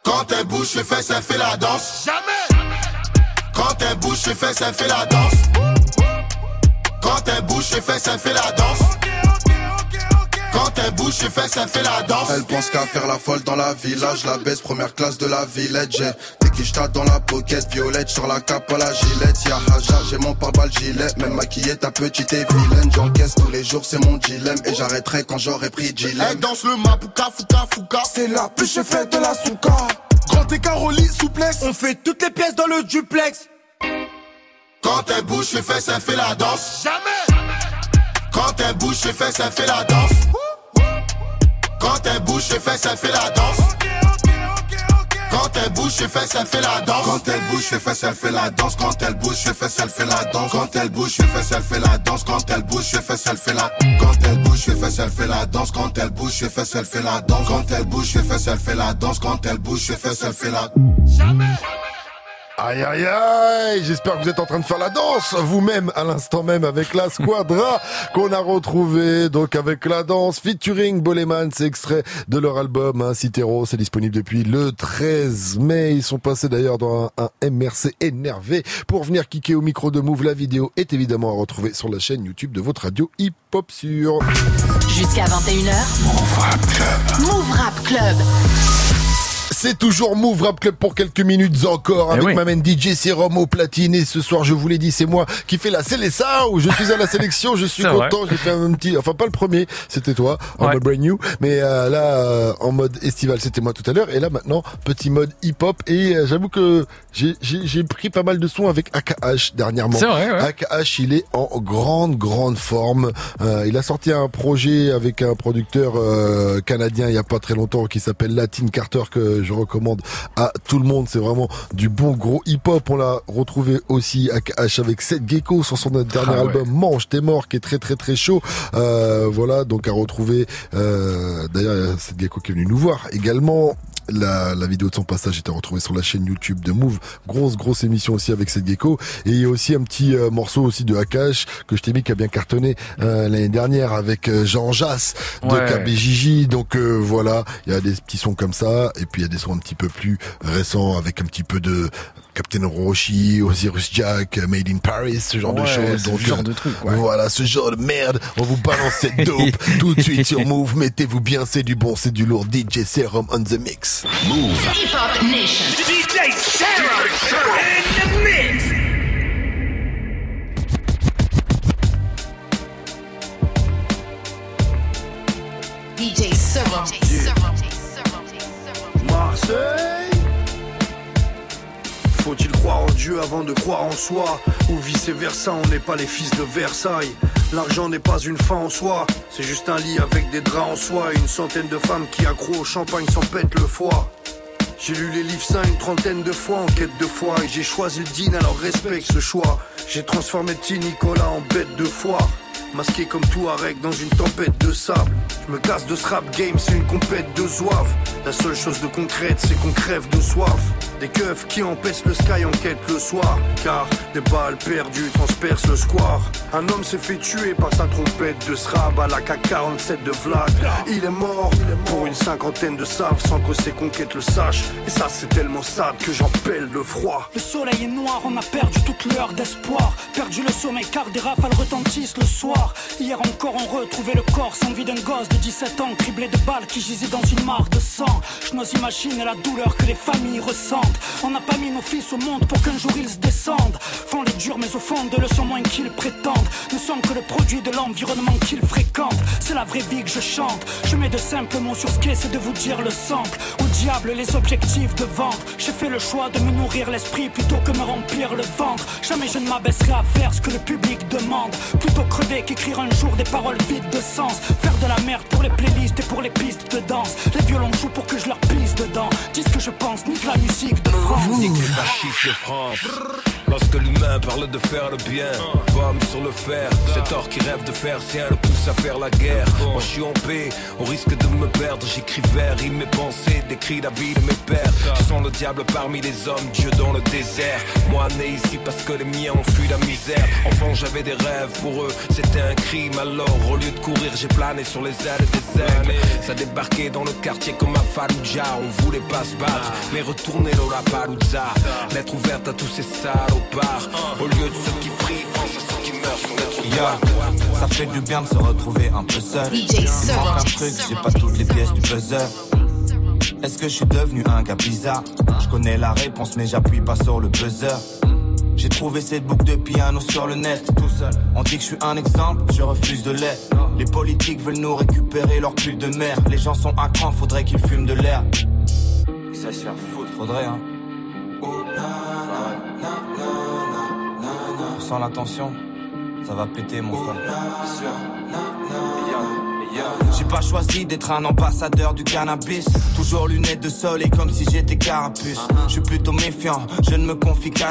[0.03, 2.05] Quand elle bouge, je fais, ça fait la danse.
[2.05, 2.63] Jamais
[3.53, 5.76] Quand elle bouge ses fesses, elle fait la danse.
[7.07, 8.79] Quand elle bouge ses fesses, elle fait la danse.
[10.51, 12.29] Quand elle bouge ses fesses, elle fait la danse.
[12.35, 15.45] Elle pense qu'à faire la folle dans la village, la baisse première classe de la
[15.45, 15.95] villette.
[15.95, 19.37] J'ai des quichetas dans la pocket, violette sur la cape à la gilette.
[19.47, 22.91] Y'a Haja, j'ai mon pare-balles gilet, même maquillée ta petite et vilaine.
[22.93, 26.21] J'encaisse tous les jours, c'est mon dilemme, et j'arrêterai quand j'aurai pris Gilles.
[26.29, 28.03] Elle danse le mapuka, fouka, fouka.
[28.13, 29.77] C'est la plus fait de la souka.
[30.27, 31.59] Grand écart au lit, souplex.
[31.61, 33.47] On fait toutes les pièces dans le duplex.
[34.87, 36.81] Quand elle bouge ses fesses, elle fait la danse.
[36.81, 37.43] Jamais.
[38.31, 40.11] Quand elle bouge ses fesses, elle fait la danse.
[41.77, 43.57] Quand elle bouge ses fesses, elle fait la danse.
[45.29, 47.05] Quand elle bouge ses fesses, elle fait la danse.
[47.05, 48.75] Quand elle bouge ses fesses, elle fait la danse.
[48.77, 50.51] Quand elle bouge ses fesses, elle fait la danse.
[50.53, 52.23] Quand elle bouge ses fesses, elle fait la danse.
[52.23, 53.69] Quand elle bouge ses fesses, elle fait la.
[53.99, 55.71] Quand elle bouge ses fesses, elle fait la danse.
[55.71, 57.45] Quand elle bouge ses fesses, elle fait la danse.
[57.49, 59.19] Quand elle bouge ses fesses, elle fait la danse.
[59.19, 60.69] Quand elle bouge ses fesses, elle fait la.
[61.05, 61.57] Jamais.
[62.59, 66.03] Aïe aïe aïe, j'espère que vous êtes en train de faire la danse, vous-même à
[66.03, 67.79] l'instant même avec la Squadra
[68.15, 73.13] qu'on a retrouvé donc avec la danse featuring Boleman, c'est extrait de leur album hein,
[73.13, 77.93] Citero, c'est disponible depuis le 13 mai, ils sont passés d'ailleurs dans un, un MRC
[78.01, 81.89] énervé pour venir kicker au micro de Move, la vidéo est évidemment à retrouver sur
[81.89, 84.17] la chaîne YouTube de votre radio hip hop sur
[84.87, 85.75] Jusqu'à 21h.
[86.01, 87.27] Move Rap Club.
[87.27, 88.15] Move Rap Club.
[89.59, 92.35] C'est toujours Move Rap Club pour quelques minutes encore avec oui.
[92.35, 93.95] ma main DJ Serum au platine.
[93.95, 95.81] Et ce soir je vous l'ai dit c'est moi qui fais la
[96.51, 98.27] où je suis à la sélection je suis content.
[98.29, 100.73] J'ai fait un petit enfin pas le premier c'était toi en Ouais.
[100.73, 101.17] mode brand new.
[101.41, 104.11] Mais euh, là euh, en mode estival c'était moi tout à l'heure.
[104.11, 108.37] Et là maintenant petit mode hip hop et euh, j'avoue que j'ai- pris pas mal
[108.37, 109.97] de sons avec AKH dernièrement.
[109.97, 110.37] C'est vrai, ouais.
[110.39, 113.11] AKH il est en grande grande forme.
[113.65, 115.93] Il a sorti un projet avec un producteur
[116.65, 120.01] canadien il y a pas très longtemps qui s'appelle Latin Carter que je recommande
[120.35, 124.29] à tout le monde c'est vraiment du bon gros hip hop on l'a retrouvé aussi
[124.31, 126.49] AKH avec Seth Gecko sur son dernier Ah ouais.
[126.51, 128.41] album Mange t'es mort qui est très très très chaud
[128.75, 133.75] Euh, voilà donc à retrouver euh, d'ailleurs Seth Gecko qui est venu nous voir également
[134.09, 136.97] la, la vidéo de son passage était retrouvée sur la chaîne YouTube de Move.
[137.27, 138.97] Grosse, grosse émission aussi avec Seth Gecko.
[139.25, 141.91] Et il y a aussi un petit euh, morceau aussi de Akash que je t'ai
[141.91, 145.65] mis qui a bien cartonné euh, l'année dernière avec euh, Jean Jass de Ouais.
[145.83, 146.47] KBJJ.
[146.47, 148.93] Donc euh, voilà, il y a des petits sons comme ça.
[148.97, 151.43] Et puis il y a des sons un petit peu plus récents avec un petit
[151.43, 151.89] peu de
[152.37, 156.03] Captain Roshi, Osiris Jack, euh, Made in Paris, ce genre de choses.
[156.03, 156.95] ce Donc, genre euh, de truc, ouais.
[156.95, 158.19] Voilà, ce genre de merde.
[158.37, 160.77] On vous balance cette dope tout de suite sur Move.
[160.77, 162.45] Mettez-vous bien, c'est du bon, c'est du lourd.
[162.45, 164.03] DJ Serum on the mix.
[164.27, 164.51] Move.
[164.75, 165.65] Hip Hop Nation.
[165.83, 168.77] DJ in the mix.
[175.97, 177.06] DJ Serum.
[182.21, 184.41] Faut-il croire en Dieu avant de croire en soi?
[184.69, 187.15] Ou vice versa, on n'est pas les fils de Versailles.
[187.53, 189.07] L'argent n'est pas une fin en soi.
[189.29, 192.25] C'est juste un lit avec des draps en soie Et une centaine de femmes qui
[192.25, 194.11] accro au champagne s'en pètent le foie.
[194.79, 197.35] J'ai lu les livres saints une trentaine de fois en quête de foi.
[197.43, 199.59] Et j'ai choisi le din alors respecte ce choix.
[199.87, 202.27] J'ai transformé petit Nicolas en bête de foire
[202.77, 205.11] Masqué comme tout Arek dans une tempête de sable.
[205.47, 207.91] Je me casse de ce rap game, c'est une compète de zouave
[208.23, 210.61] La seule chose de concrète, c'est qu'on crève de soif.
[210.99, 213.39] Des keufs qui empêchent le sky en quête le soir.
[213.63, 216.21] Car des balles perdues transpercent le square.
[216.53, 220.51] Un homme s'est fait tuer par sa trompette de srab à la K47 de Vlad.
[220.87, 221.51] Il est mort
[221.85, 224.65] pour une cinquantaine de saves sans que ses conquêtes le sachent.
[224.85, 227.29] Et ça c'est tellement sad que j'en pèle le froid.
[227.33, 229.95] Le soleil est noir, on a perdu toute l'heure d'espoir.
[230.13, 232.66] Perdu le sommeil car des rafales retentissent le soir.
[232.99, 236.37] Hier encore, on retrouvait le corps sans vie d'un gosse de 17 ans, criblé de
[236.37, 238.21] balles qui gisait dans une mare de sang.
[238.45, 240.99] Je n'ose imaginer la douleur que les familles ressentent.
[241.23, 243.77] On n'a pas mis nos fils au monde pour qu'un jour ils se descendent.
[243.81, 246.47] Font les durs, mais au fond de le sont moins qu'ils prétendent.
[246.73, 249.21] Ne sont que le produit de l'environnement qu'ils fréquentent.
[249.39, 250.65] C'est la vraie vie que je chante.
[250.85, 253.37] Je mets de simples mots sur ce qu'est, c'est de vous dire le sample.
[253.59, 255.39] Au diable, les objectifs de vente.
[255.57, 258.85] J'ai fait le choix de me nourrir l'esprit plutôt que me remplir le ventre.
[259.01, 261.51] Jamais je ne m'abaisserai à faire ce que le public demande.
[261.79, 264.39] Plutôt crever qu'écrire un jour des paroles vides de sens.
[264.61, 267.15] Faire de la merde pour les playlists et pour les pistes de danse.
[267.35, 269.09] Les violons jouent pour que je leur pisse dedans.
[269.33, 271.39] Dis ce que je pense, nique la musique de France.
[271.39, 273.36] Nique les fascistes de France.
[273.49, 275.31] Lorsque l'humain parle de faire le bien,
[275.73, 278.99] pomme sur le fer, cet or qui rêve de faire sien le pousse à faire
[278.99, 279.45] la guerre.
[279.71, 283.41] Moi je suis en paix, au risque de me perdre, j'écris vers, rime mes pensées,
[283.47, 284.71] décris la vie de mes pères.
[284.97, 287.61] Je sens le diable parmi les hommes, Dieu dans le désert.
[287.89, 290.27] Moi né ici parce que les miens ont fui la misère.
[290.45, 292.99] Enfant j'avais des rêves, pour eux c'était un crime.
[292.99, 296.01] Alors au lieu de courir, j'ai plané sur les ailes des aigles.
[296.21, 300.51] Ça débarquait dans le quartier comme un Fallujah, on voulait pas se battre, mais retourner
[300.51, 301.15] Fallujah.
[301.15, 301.55] bizarre.
[301.93, 303.36] Lettre ouverte à tous ces salopards.
[304.19, 306.97] Au lieu de ceux qui pense à ceux qui meurent sur Yeah.
[307.59, 309.53] Ça fait du bien de se retrouver un peu seul.
[309.53, 312.27] DJ Il manque un truc, j'ai pas toutes les pièces du buzzer.
[313.43, 315.03] Est-ce que je suis devenu un gars bizarre?
[315.39, 317.75] Je connais la réponse mais j'appuie pas sur le buzzer.
[318.55, 321.11] J'ai trouvé cette boucle de piano sur le net, tout seul.
[321.35, 323.49] On dit que je suis un exemple, je refuse de l'être.
[323.77, 326.17] Les politiques veulent nous récupérer leur pull de mer.
[326.29, 328.23] Les gens sont à cran, faudrait qu'ils fument de l'air.
[329.31, 330.59] Ça se faire foutre, faudrait hein.
[331.41, 332.06] Sent
[334.95, 335.51] la tension,
[336.23, 337.15] ça va péter mon frère.
[340.17, 342.65] J'ai pas choisi d'être un ambassadeur du cannabis.
[342.95, 345.47] Toujours lunettes de soleil comme si j'étais carapuce.
[345.67, 347.67] Je suis plutôt méfiant, je ne me confie qu'à.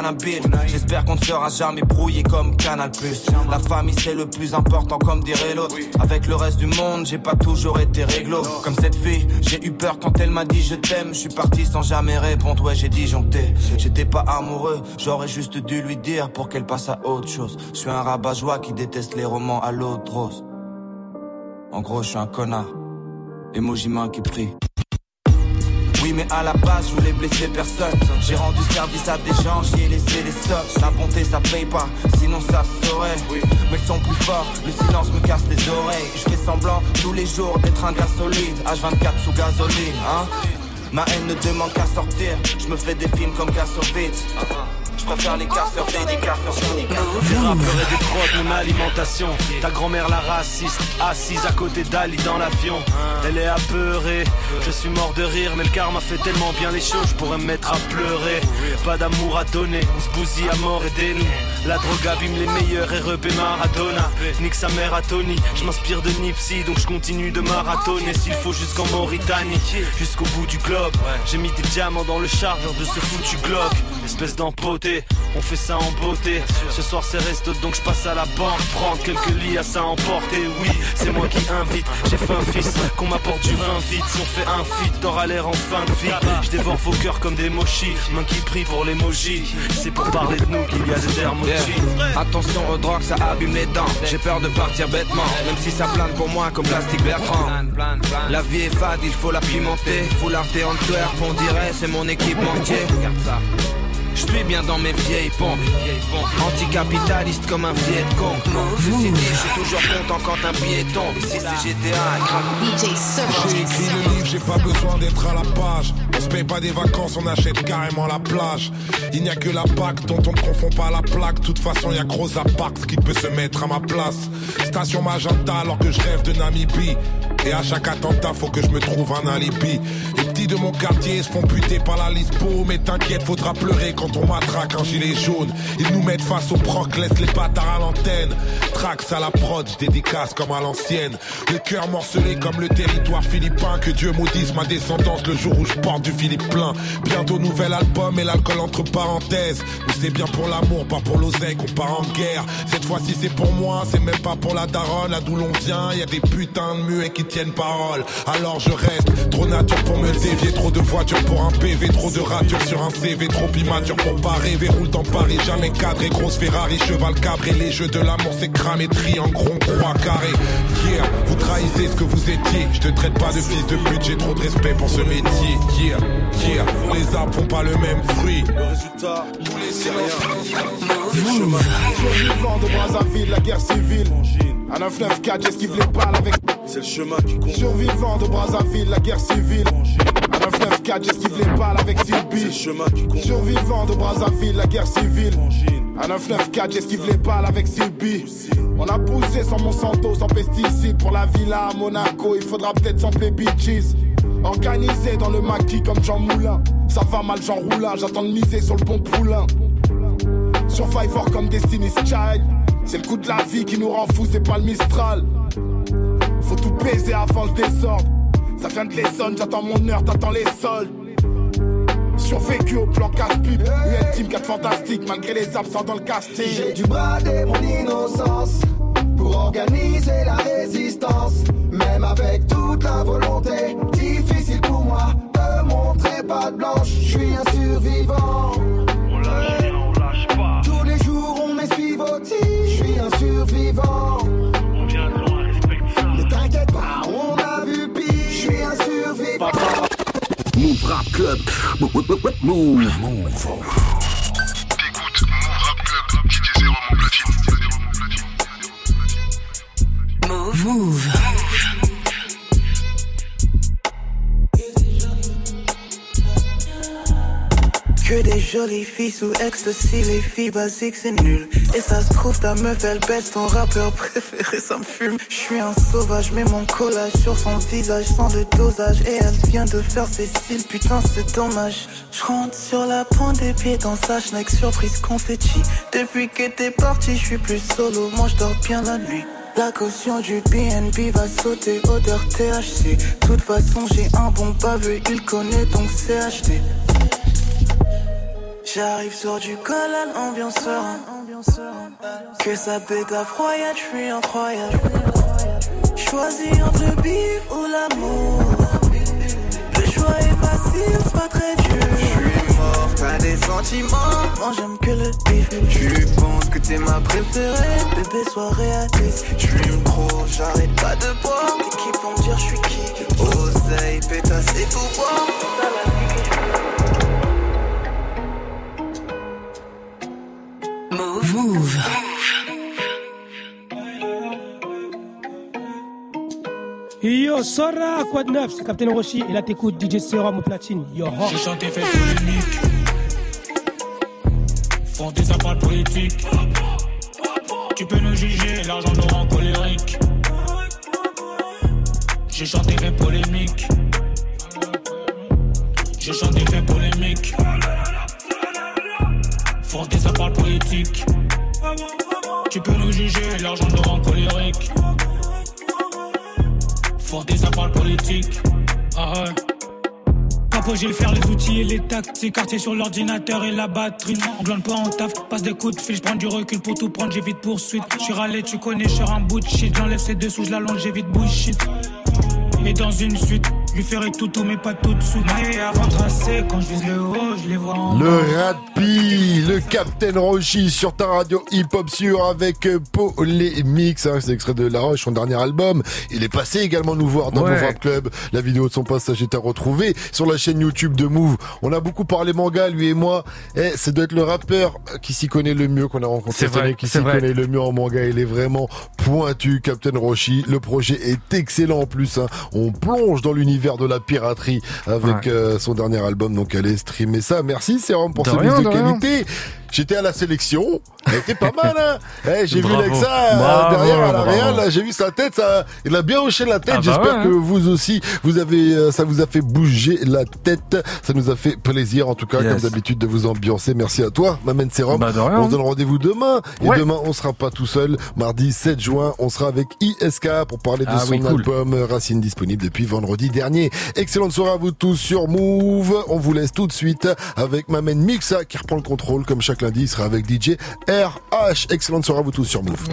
[0.66, 2.90] J'espère qu'on ne sera jamais brouillé comme Canal
[3.50, 5.76] La famille c'est le plus important comme dirait l'autre.
[5.98, 8.42] Avec le reste du monde, j'ai pas toujours été réglo.
[8.62, 11.08] Comme cette fille, j'ai eu peur quand elle m'a dit je t'aime.
[11.08, 13.54] Je suis parti sans jamais répondre, ouais j'ai disjoncté.
[13.78, 17.56] J'étais pas amoureux, j'aurais juste dû lui dire pour qu'elle passe à autre chose.
[17.72, 20.44] Je suis un rabat-joie qui déteste les romans à l'eau de rose.
[21.72, 22.66] En gros, je suis un connard.
[23.54, 24.48] Emoji main qui prie.
[26.02, 27.98] Oui, mais à la base, je voulais blesser personne.
[28.20, 30.80] J'ai rendu service à des gens, j'y ai laissé des sommes.
[30.80, 31.88] La bonté, ça paye pas,
[32.18, 33.16] sinon ça se saurait.
[33.30, 36.10] Mais ils sont plus forts, le silence me casse les oreilles.
[36.14, 38.56] Je fais semblant tous les jours d'être un gars solide.
[38.64, 40.26] H24 sous gasoline, hein.
[40.92, 42.38] Ma haine ne demande qu'à sortir.
[42.58, 44.24] Je me fais des films comme Kassovitz.
[45.06, 49.28] Préfère les casseurs dédicacés Des rappeurs et des drogues, mon alimentation.
[49.62, 52.76] Ta grand-mère la raciste, assise à côté d'Ali dans l'avion.
[53.24, 54.24] Elle est apeurée,
[54.64, 57.38] je suis mort de rire, mais le karma fait tellement bien les choses, je pourrais
[57.38, 58.40] me mettre à pleurer.
[58.84, 61.24] Pas d'amour à donner, on se bousille à mort et dénou.
[61.66, 64.10] La drogue abîme les meilleurs REP Maradona.
[64.40, 68.34] Nique sa mère à Tony, je m'inspire de Nipsey, donc je continue de marathonner s'il
[68.34, 69.60] faut jusqu'en Mauritanie,
[69.96, 70.94] jusqu'au bout du globe.
[71.26, 73.72] J'ai mis des diamants dans le chargeur de ce foutu Glock,
[74.04, 74.95] espèce d'empoté.
[75.36, 76.42] On fait ça en beauté.
[76.70, 79.84] Ce soir c'est resto donc je passe à la banque prendre quelques lits à ça
[79.84, 80.42] emporter.
[80.60, 81.86] Oui, c'est moi qui invite.
[82.10, 84.04] J'ai faim fils, qu'on m'apporte du vin vite.
[84.08, 86.12] Si on fait un feat, t'auras l'air en fin de vie.
[86.42, 87.94] Je dévore vos cœurs comme des mochis.
[88.12, 89.54] Main qui prie pour l'emoji.
[89.70, 91.50] C'est pour parler de nous qu'il y a des dermotis.
[91.50, 92.20] Yeah.
[92.20, 93.86] Attention aux drogues, ça abîme les dents.
[94.04, 97.46] J'ai peur de partir bêtement, même si ça plane pour moi comme plastique Bertrand.
[98.30, 100.02] La vie est fade, il faut la pimenter.
[100.20, 102.78] Faut l'arter Antwerp, on dirait, c'est mon équipementier.
[102.96, 103.38] Regarde ça.
[104.16, 105.58] Je suis bien dans mes vieilles pompes
[106.46, 108.32] Anticapitaliste comme un vieil con
[108.78, 112.16] Ceci dit, je suis toujours content quand un billet tombe Ici c'est GTA
[112.62, 112.96] DJ
[113.50, 115.92] J'ai écrit le livre, j'ai pas besoin d'être à la page.
[116.16, 118.72] On se paye pas des vacances, on achète carrément la plage.
[119.12, 121.40] Il n'y a que la PAC dont on ne confond pas la plaque.
[121.40, 124.30] De toute façon, il y a gros appart qui peut se mettre à ma place.
[124.64, 126.96] Station Magenta alors que je rêve de Namibie.
[127.46, 129.80] Et à chaque attentat, faut que je me trouve un alibi.
[130.16, 132.64] Les petits de mon quartier se font buter par la lispo.
[132.66, 135.52] Mais t'inquiète, faudra pleurer quand on matraque un gilet jaune.
[135.78, 138.34] Ils nous mettent face au proc, laisse les bâtards à l'antenne.
[138.74, 141.16] Trax à la prod, dédicace comme à l'ancienne.
[141.52, 143.78] Le cœur morcelé comme le territoire philippin.
[143.78, 146.72] Que Dieu maudisse ma descendance le jour où je porte du Philippe plein.
[147.04, 149.62] Bientôt nouvel album et l'alcool entre parenthèses.
[149.86, 152.44] Mais c'est bien pour l'amour, pas pour l'oseille qu'on part en guerre.
[152.66, 155.12] Cette fois-ci c'est pour moi, c'est même pas pour la daronne.
[155.12, 158.02] Là d'où l'on vient, y a des putains de muets qui tiennent parole.
[158.26, 160.52] Alors je reste trop nature pour me dévier.
[160.52, 163.28] Trop de voitures pour un PV, trop de ratures sur un CV.
[163.28, 164.68] Trop immature pour pas rêver.
[164.68, 166.08] Roule dans Paris, jamais cadré.
[166.08, 167.52] Grosse Ferrari, cheval cabré.
[167.52, 170.32] Les jeux de l'amour c'est cramé, triangle, rond, croix, carré.
[170.88, 172.68] Yeah, vous trahissez ce que vous étiez.
[172.72, 175.58] Je te traite pas de fils de pute, j'ai trop de respect pour ce métier.
[175.78, 175.98] Yeah,
[176.48, 176.64] yeah,
[176.94, 178.44] les arbres font pas le même fruit.
[178.48, 179.72] Le résultat, tous les
[181.22, 181.58] Chemin.
[181.98, 184.06] Survivant de Brazzaville, la guerre civile.
[184.72, 186.34] À 994, j'esquive les balles avec.
[186.66, 187.50] C'est le chemin qui compte.
[187.50, 189.64] Survivant de Brazzaville, la guerre civile.
[190.32, 192.22] À 994, j'esquive les balles avec Sylvie.
[192.32, 193.18] C'est le chemin qui compte.
[193.18, 195.34] Survivant de Brazzaville, la guerre civile.
[196.00, 198.24] À 994, j'esquive les balles avec Sylvie.
[198.78, 200.98] On a poussé sans Monsanto, sans pesticides.
[200.98, 203.94] Pour la villa à Monaco, il faudra peut-être sans bitches.
[204.42, 206.62] Organisé dans le maquis comme Jean Moulin.
[206.88, 207.94] Ça va mal, Jean Roulin.
[207.96, 209.46] J'attends de miser sur le bon poulain.
[210.68, 212.42] Survivor comme Destiny's Child.
[212.86, 215.24] C'est le coup de la vie qui nous rend fous, c'est pas le Mistral.
[216.40, 218.06] Faut tout baiser avant le désordre.
[218.62, 220.90] Ça vient de l'Essonne, j'attends mon heure, t'attends les soldes.
[222.16, 223.60] Survécu au plan casse-pipe.
[223.62, 226.46] UN Team 4 fantastique, malgré les absents dans le casting.
[226.48, 228.60] J'ai dû brader mon innocence
[229.16, 230.75] pour organiser la résistance.
[252.08, 253.00] Move.
[253.00, 253.85] Move.
[268.86, 271.48] Filles sous ecstasy, les filles basiques c'est nul.
[271.74, 275.18] Et ça se trouve ta meuf elle baisse ton rappeur préféré, ça me fume.
[275.28, 279.00] Je suis un sauvage, mets mon collage sur son visage sans le dosage.
[279.02, 281.88] Et elle vient de faire ses cils, putain c'est dommage.
[282.12, 285.60] Je rentre sur la pointe des pieds dans sa schneck, surprise confetti.
[285.92, 289.24] Depuis que t'es parti, je suis plus solo, moi je dors bien la nuit.
[289.56, 292.98] La caution du BNB va sauter, odeur THC.
[293.26, 296.20] toute façon, j'ai un bon pavé, il connaît donc c'est.
[298.74, 300.98] J'arrive sur du collal, ambiance serein.
[302.40, 304.80] Que ça pète à froyade, je suis incroyable.
[305.94, 308.40] Choisis entre le bif ou l'amour.
[309.76, 311.86] Le choix est facile, c'est pas très dur.
[311.92, 314.22] Je suis mort, t'as des sentiments.
[314.38, 315.48] Moi j'aime que le bif.
[315.70, 319.26] Tu penses que t'es ma préférée, bébé, sois réaliste.
[319.38, 321.56] Je fume trop, j'arrête pas de boire.
[321.58, 322.82] Tes qui vont me dire je suis qui?
[323.22, 325.26] Oseille, pétasse et pouvoir.
[326.75, 326.75] C'est
[331.06, 331.34] Move.
[331.34, 331.78] Move.
[337.00, 340.84] Yo, Sora, quoi de neuf C'est Captain Roshi et là t'écoutes DJ Serum au platine.
[340.92, 341.10] Yo, ho.
[341.30, 342.58] J'ai chanté fait polémique.
[344.86, 346.26] Font des appels politiques.
[347.76, 349.98] Tu peux nous juger, l'argent nous rend colérique.
[352.28, 353.68] J'ai chanté fait polémique.
[356.00, 357.34] J'ai chanté fait polémique.
[359.76, 361.04] Font des appels politiques.
[362.50, 364.70] Tu peux nous juger, l'argent nous rend colérique.
[366.98, 368.40] Font des appels politiques.
[368.96, 369.34] Ah ouais.
[370.50, 372.36] Capo, j'ai le faire, les outils et les tactiques.
[372.36, 374.16] Quartier sur l'ordinateur et la batterie.
[374.40, 375.96] On glande pas en taf, passe des coups de fil.
[375.96, 377.82] J'prends du recul pour tout prendre, j'évite poursuite.
[378.00, 379.76] J'suis râlé, tu connais, j'suis un bout de shit.
[379.76, 381.58] J'enlève ses dessous, j'l'allonge, j'évite bullshit.
[382.64, 383.46] Et dans une suite,
[383.76, 385.26] lui ferai tout, tout, mais pas tout de suite.
[385.52, 388.06] Et avant tracé, quand je vise le haut, je les vois en Le
[389.46, 394.66] le Captain Roshi sur ta radio hip-hop sur avec euh, Polémix, hein, c'est extrait de
[394.66, 395.82] La Roche, son dernier album.
[396.10, 397.50] Il est passé également nous voir dans Ouais.
[397.52, 398.08] Move Rap Club.
[398.32, 401.36] La vidéo de son passage est à retrouver sur la chaîne YouTube de Move.
[401.62, 403.24] On a beaucoup parlé manga, lui et moi.
[403.56, 406.46] Eh, ça doit être le rappeur qui s'y connaît le mieux qu'on a rencontré C'est
[406.46, 408.04] cette vrai, année, qui s'y connaît le mieux en manga.
[408.04, 410.44] Il est vraiment pointu, Captain Roshi.
[410.48, 412.18] Le projet est excellent en plus.
[412.18, 412.26] hein.
[412.52, 415.28] On plonge dans l'univers de la piraterie avec Ouais.
[415.28, 416.34] euh, son dernier album.
[416.34, 417.42] Donc allez streamer ça.
[417.42, 418.30] Merci Sérum pour ce
[418.62, 419.26] de qualité.
[419.76, 421.98] J'étais à la sélection, elle était pas mal, hein.
[422.26, 422.68] Eh, j'ai vu.
[422.68, 424.30] Lexa euh, derrière à la bravo.
[424.30, 426.76] Real, là, j'ai vu sa tête, ça, il a bien hoché la tête.
[426.78, 427.40] Ah bah J'espère ouais, que hein.
[427.42, 430.78] vous aussi, vous avez, euh, ça vous a fait bouger la tête.
[431.02, 432.52] Ça nous a fait plaisir, en tout cas, Yes.
[432.54, 433.74] comme d'habitude, de vous ambiancer.
[433.74, 434.98] Merci à toi, Mamen Serum.
[434.98, 435.12] Bah.
[435.14, 436.40] On se donne rendez-vous demain.
[436.62, 436.78] Et Ouais.
[436.78, 437.98] demain, on sera pas tout seul.
[438.16, 441.28] Mardi 7 juin, on sera avec ISK pour parler de Ah son oui, cool.
[441.40, 443.70] album euh, Racine disponible depuis vendredi dernier.
[443.96, 446.02] Excellente soirée à vous tous sur Move.
[446.08, 447.06] On vous laisse tout de suite
[447.36, 450.56] avec Mamen Mixa qui reprend le contrôle comme chaque sera avec DJ
[450.88, 451.66] RH.
[451.70, 452.88] Excellente soirée à vous tous sur Move.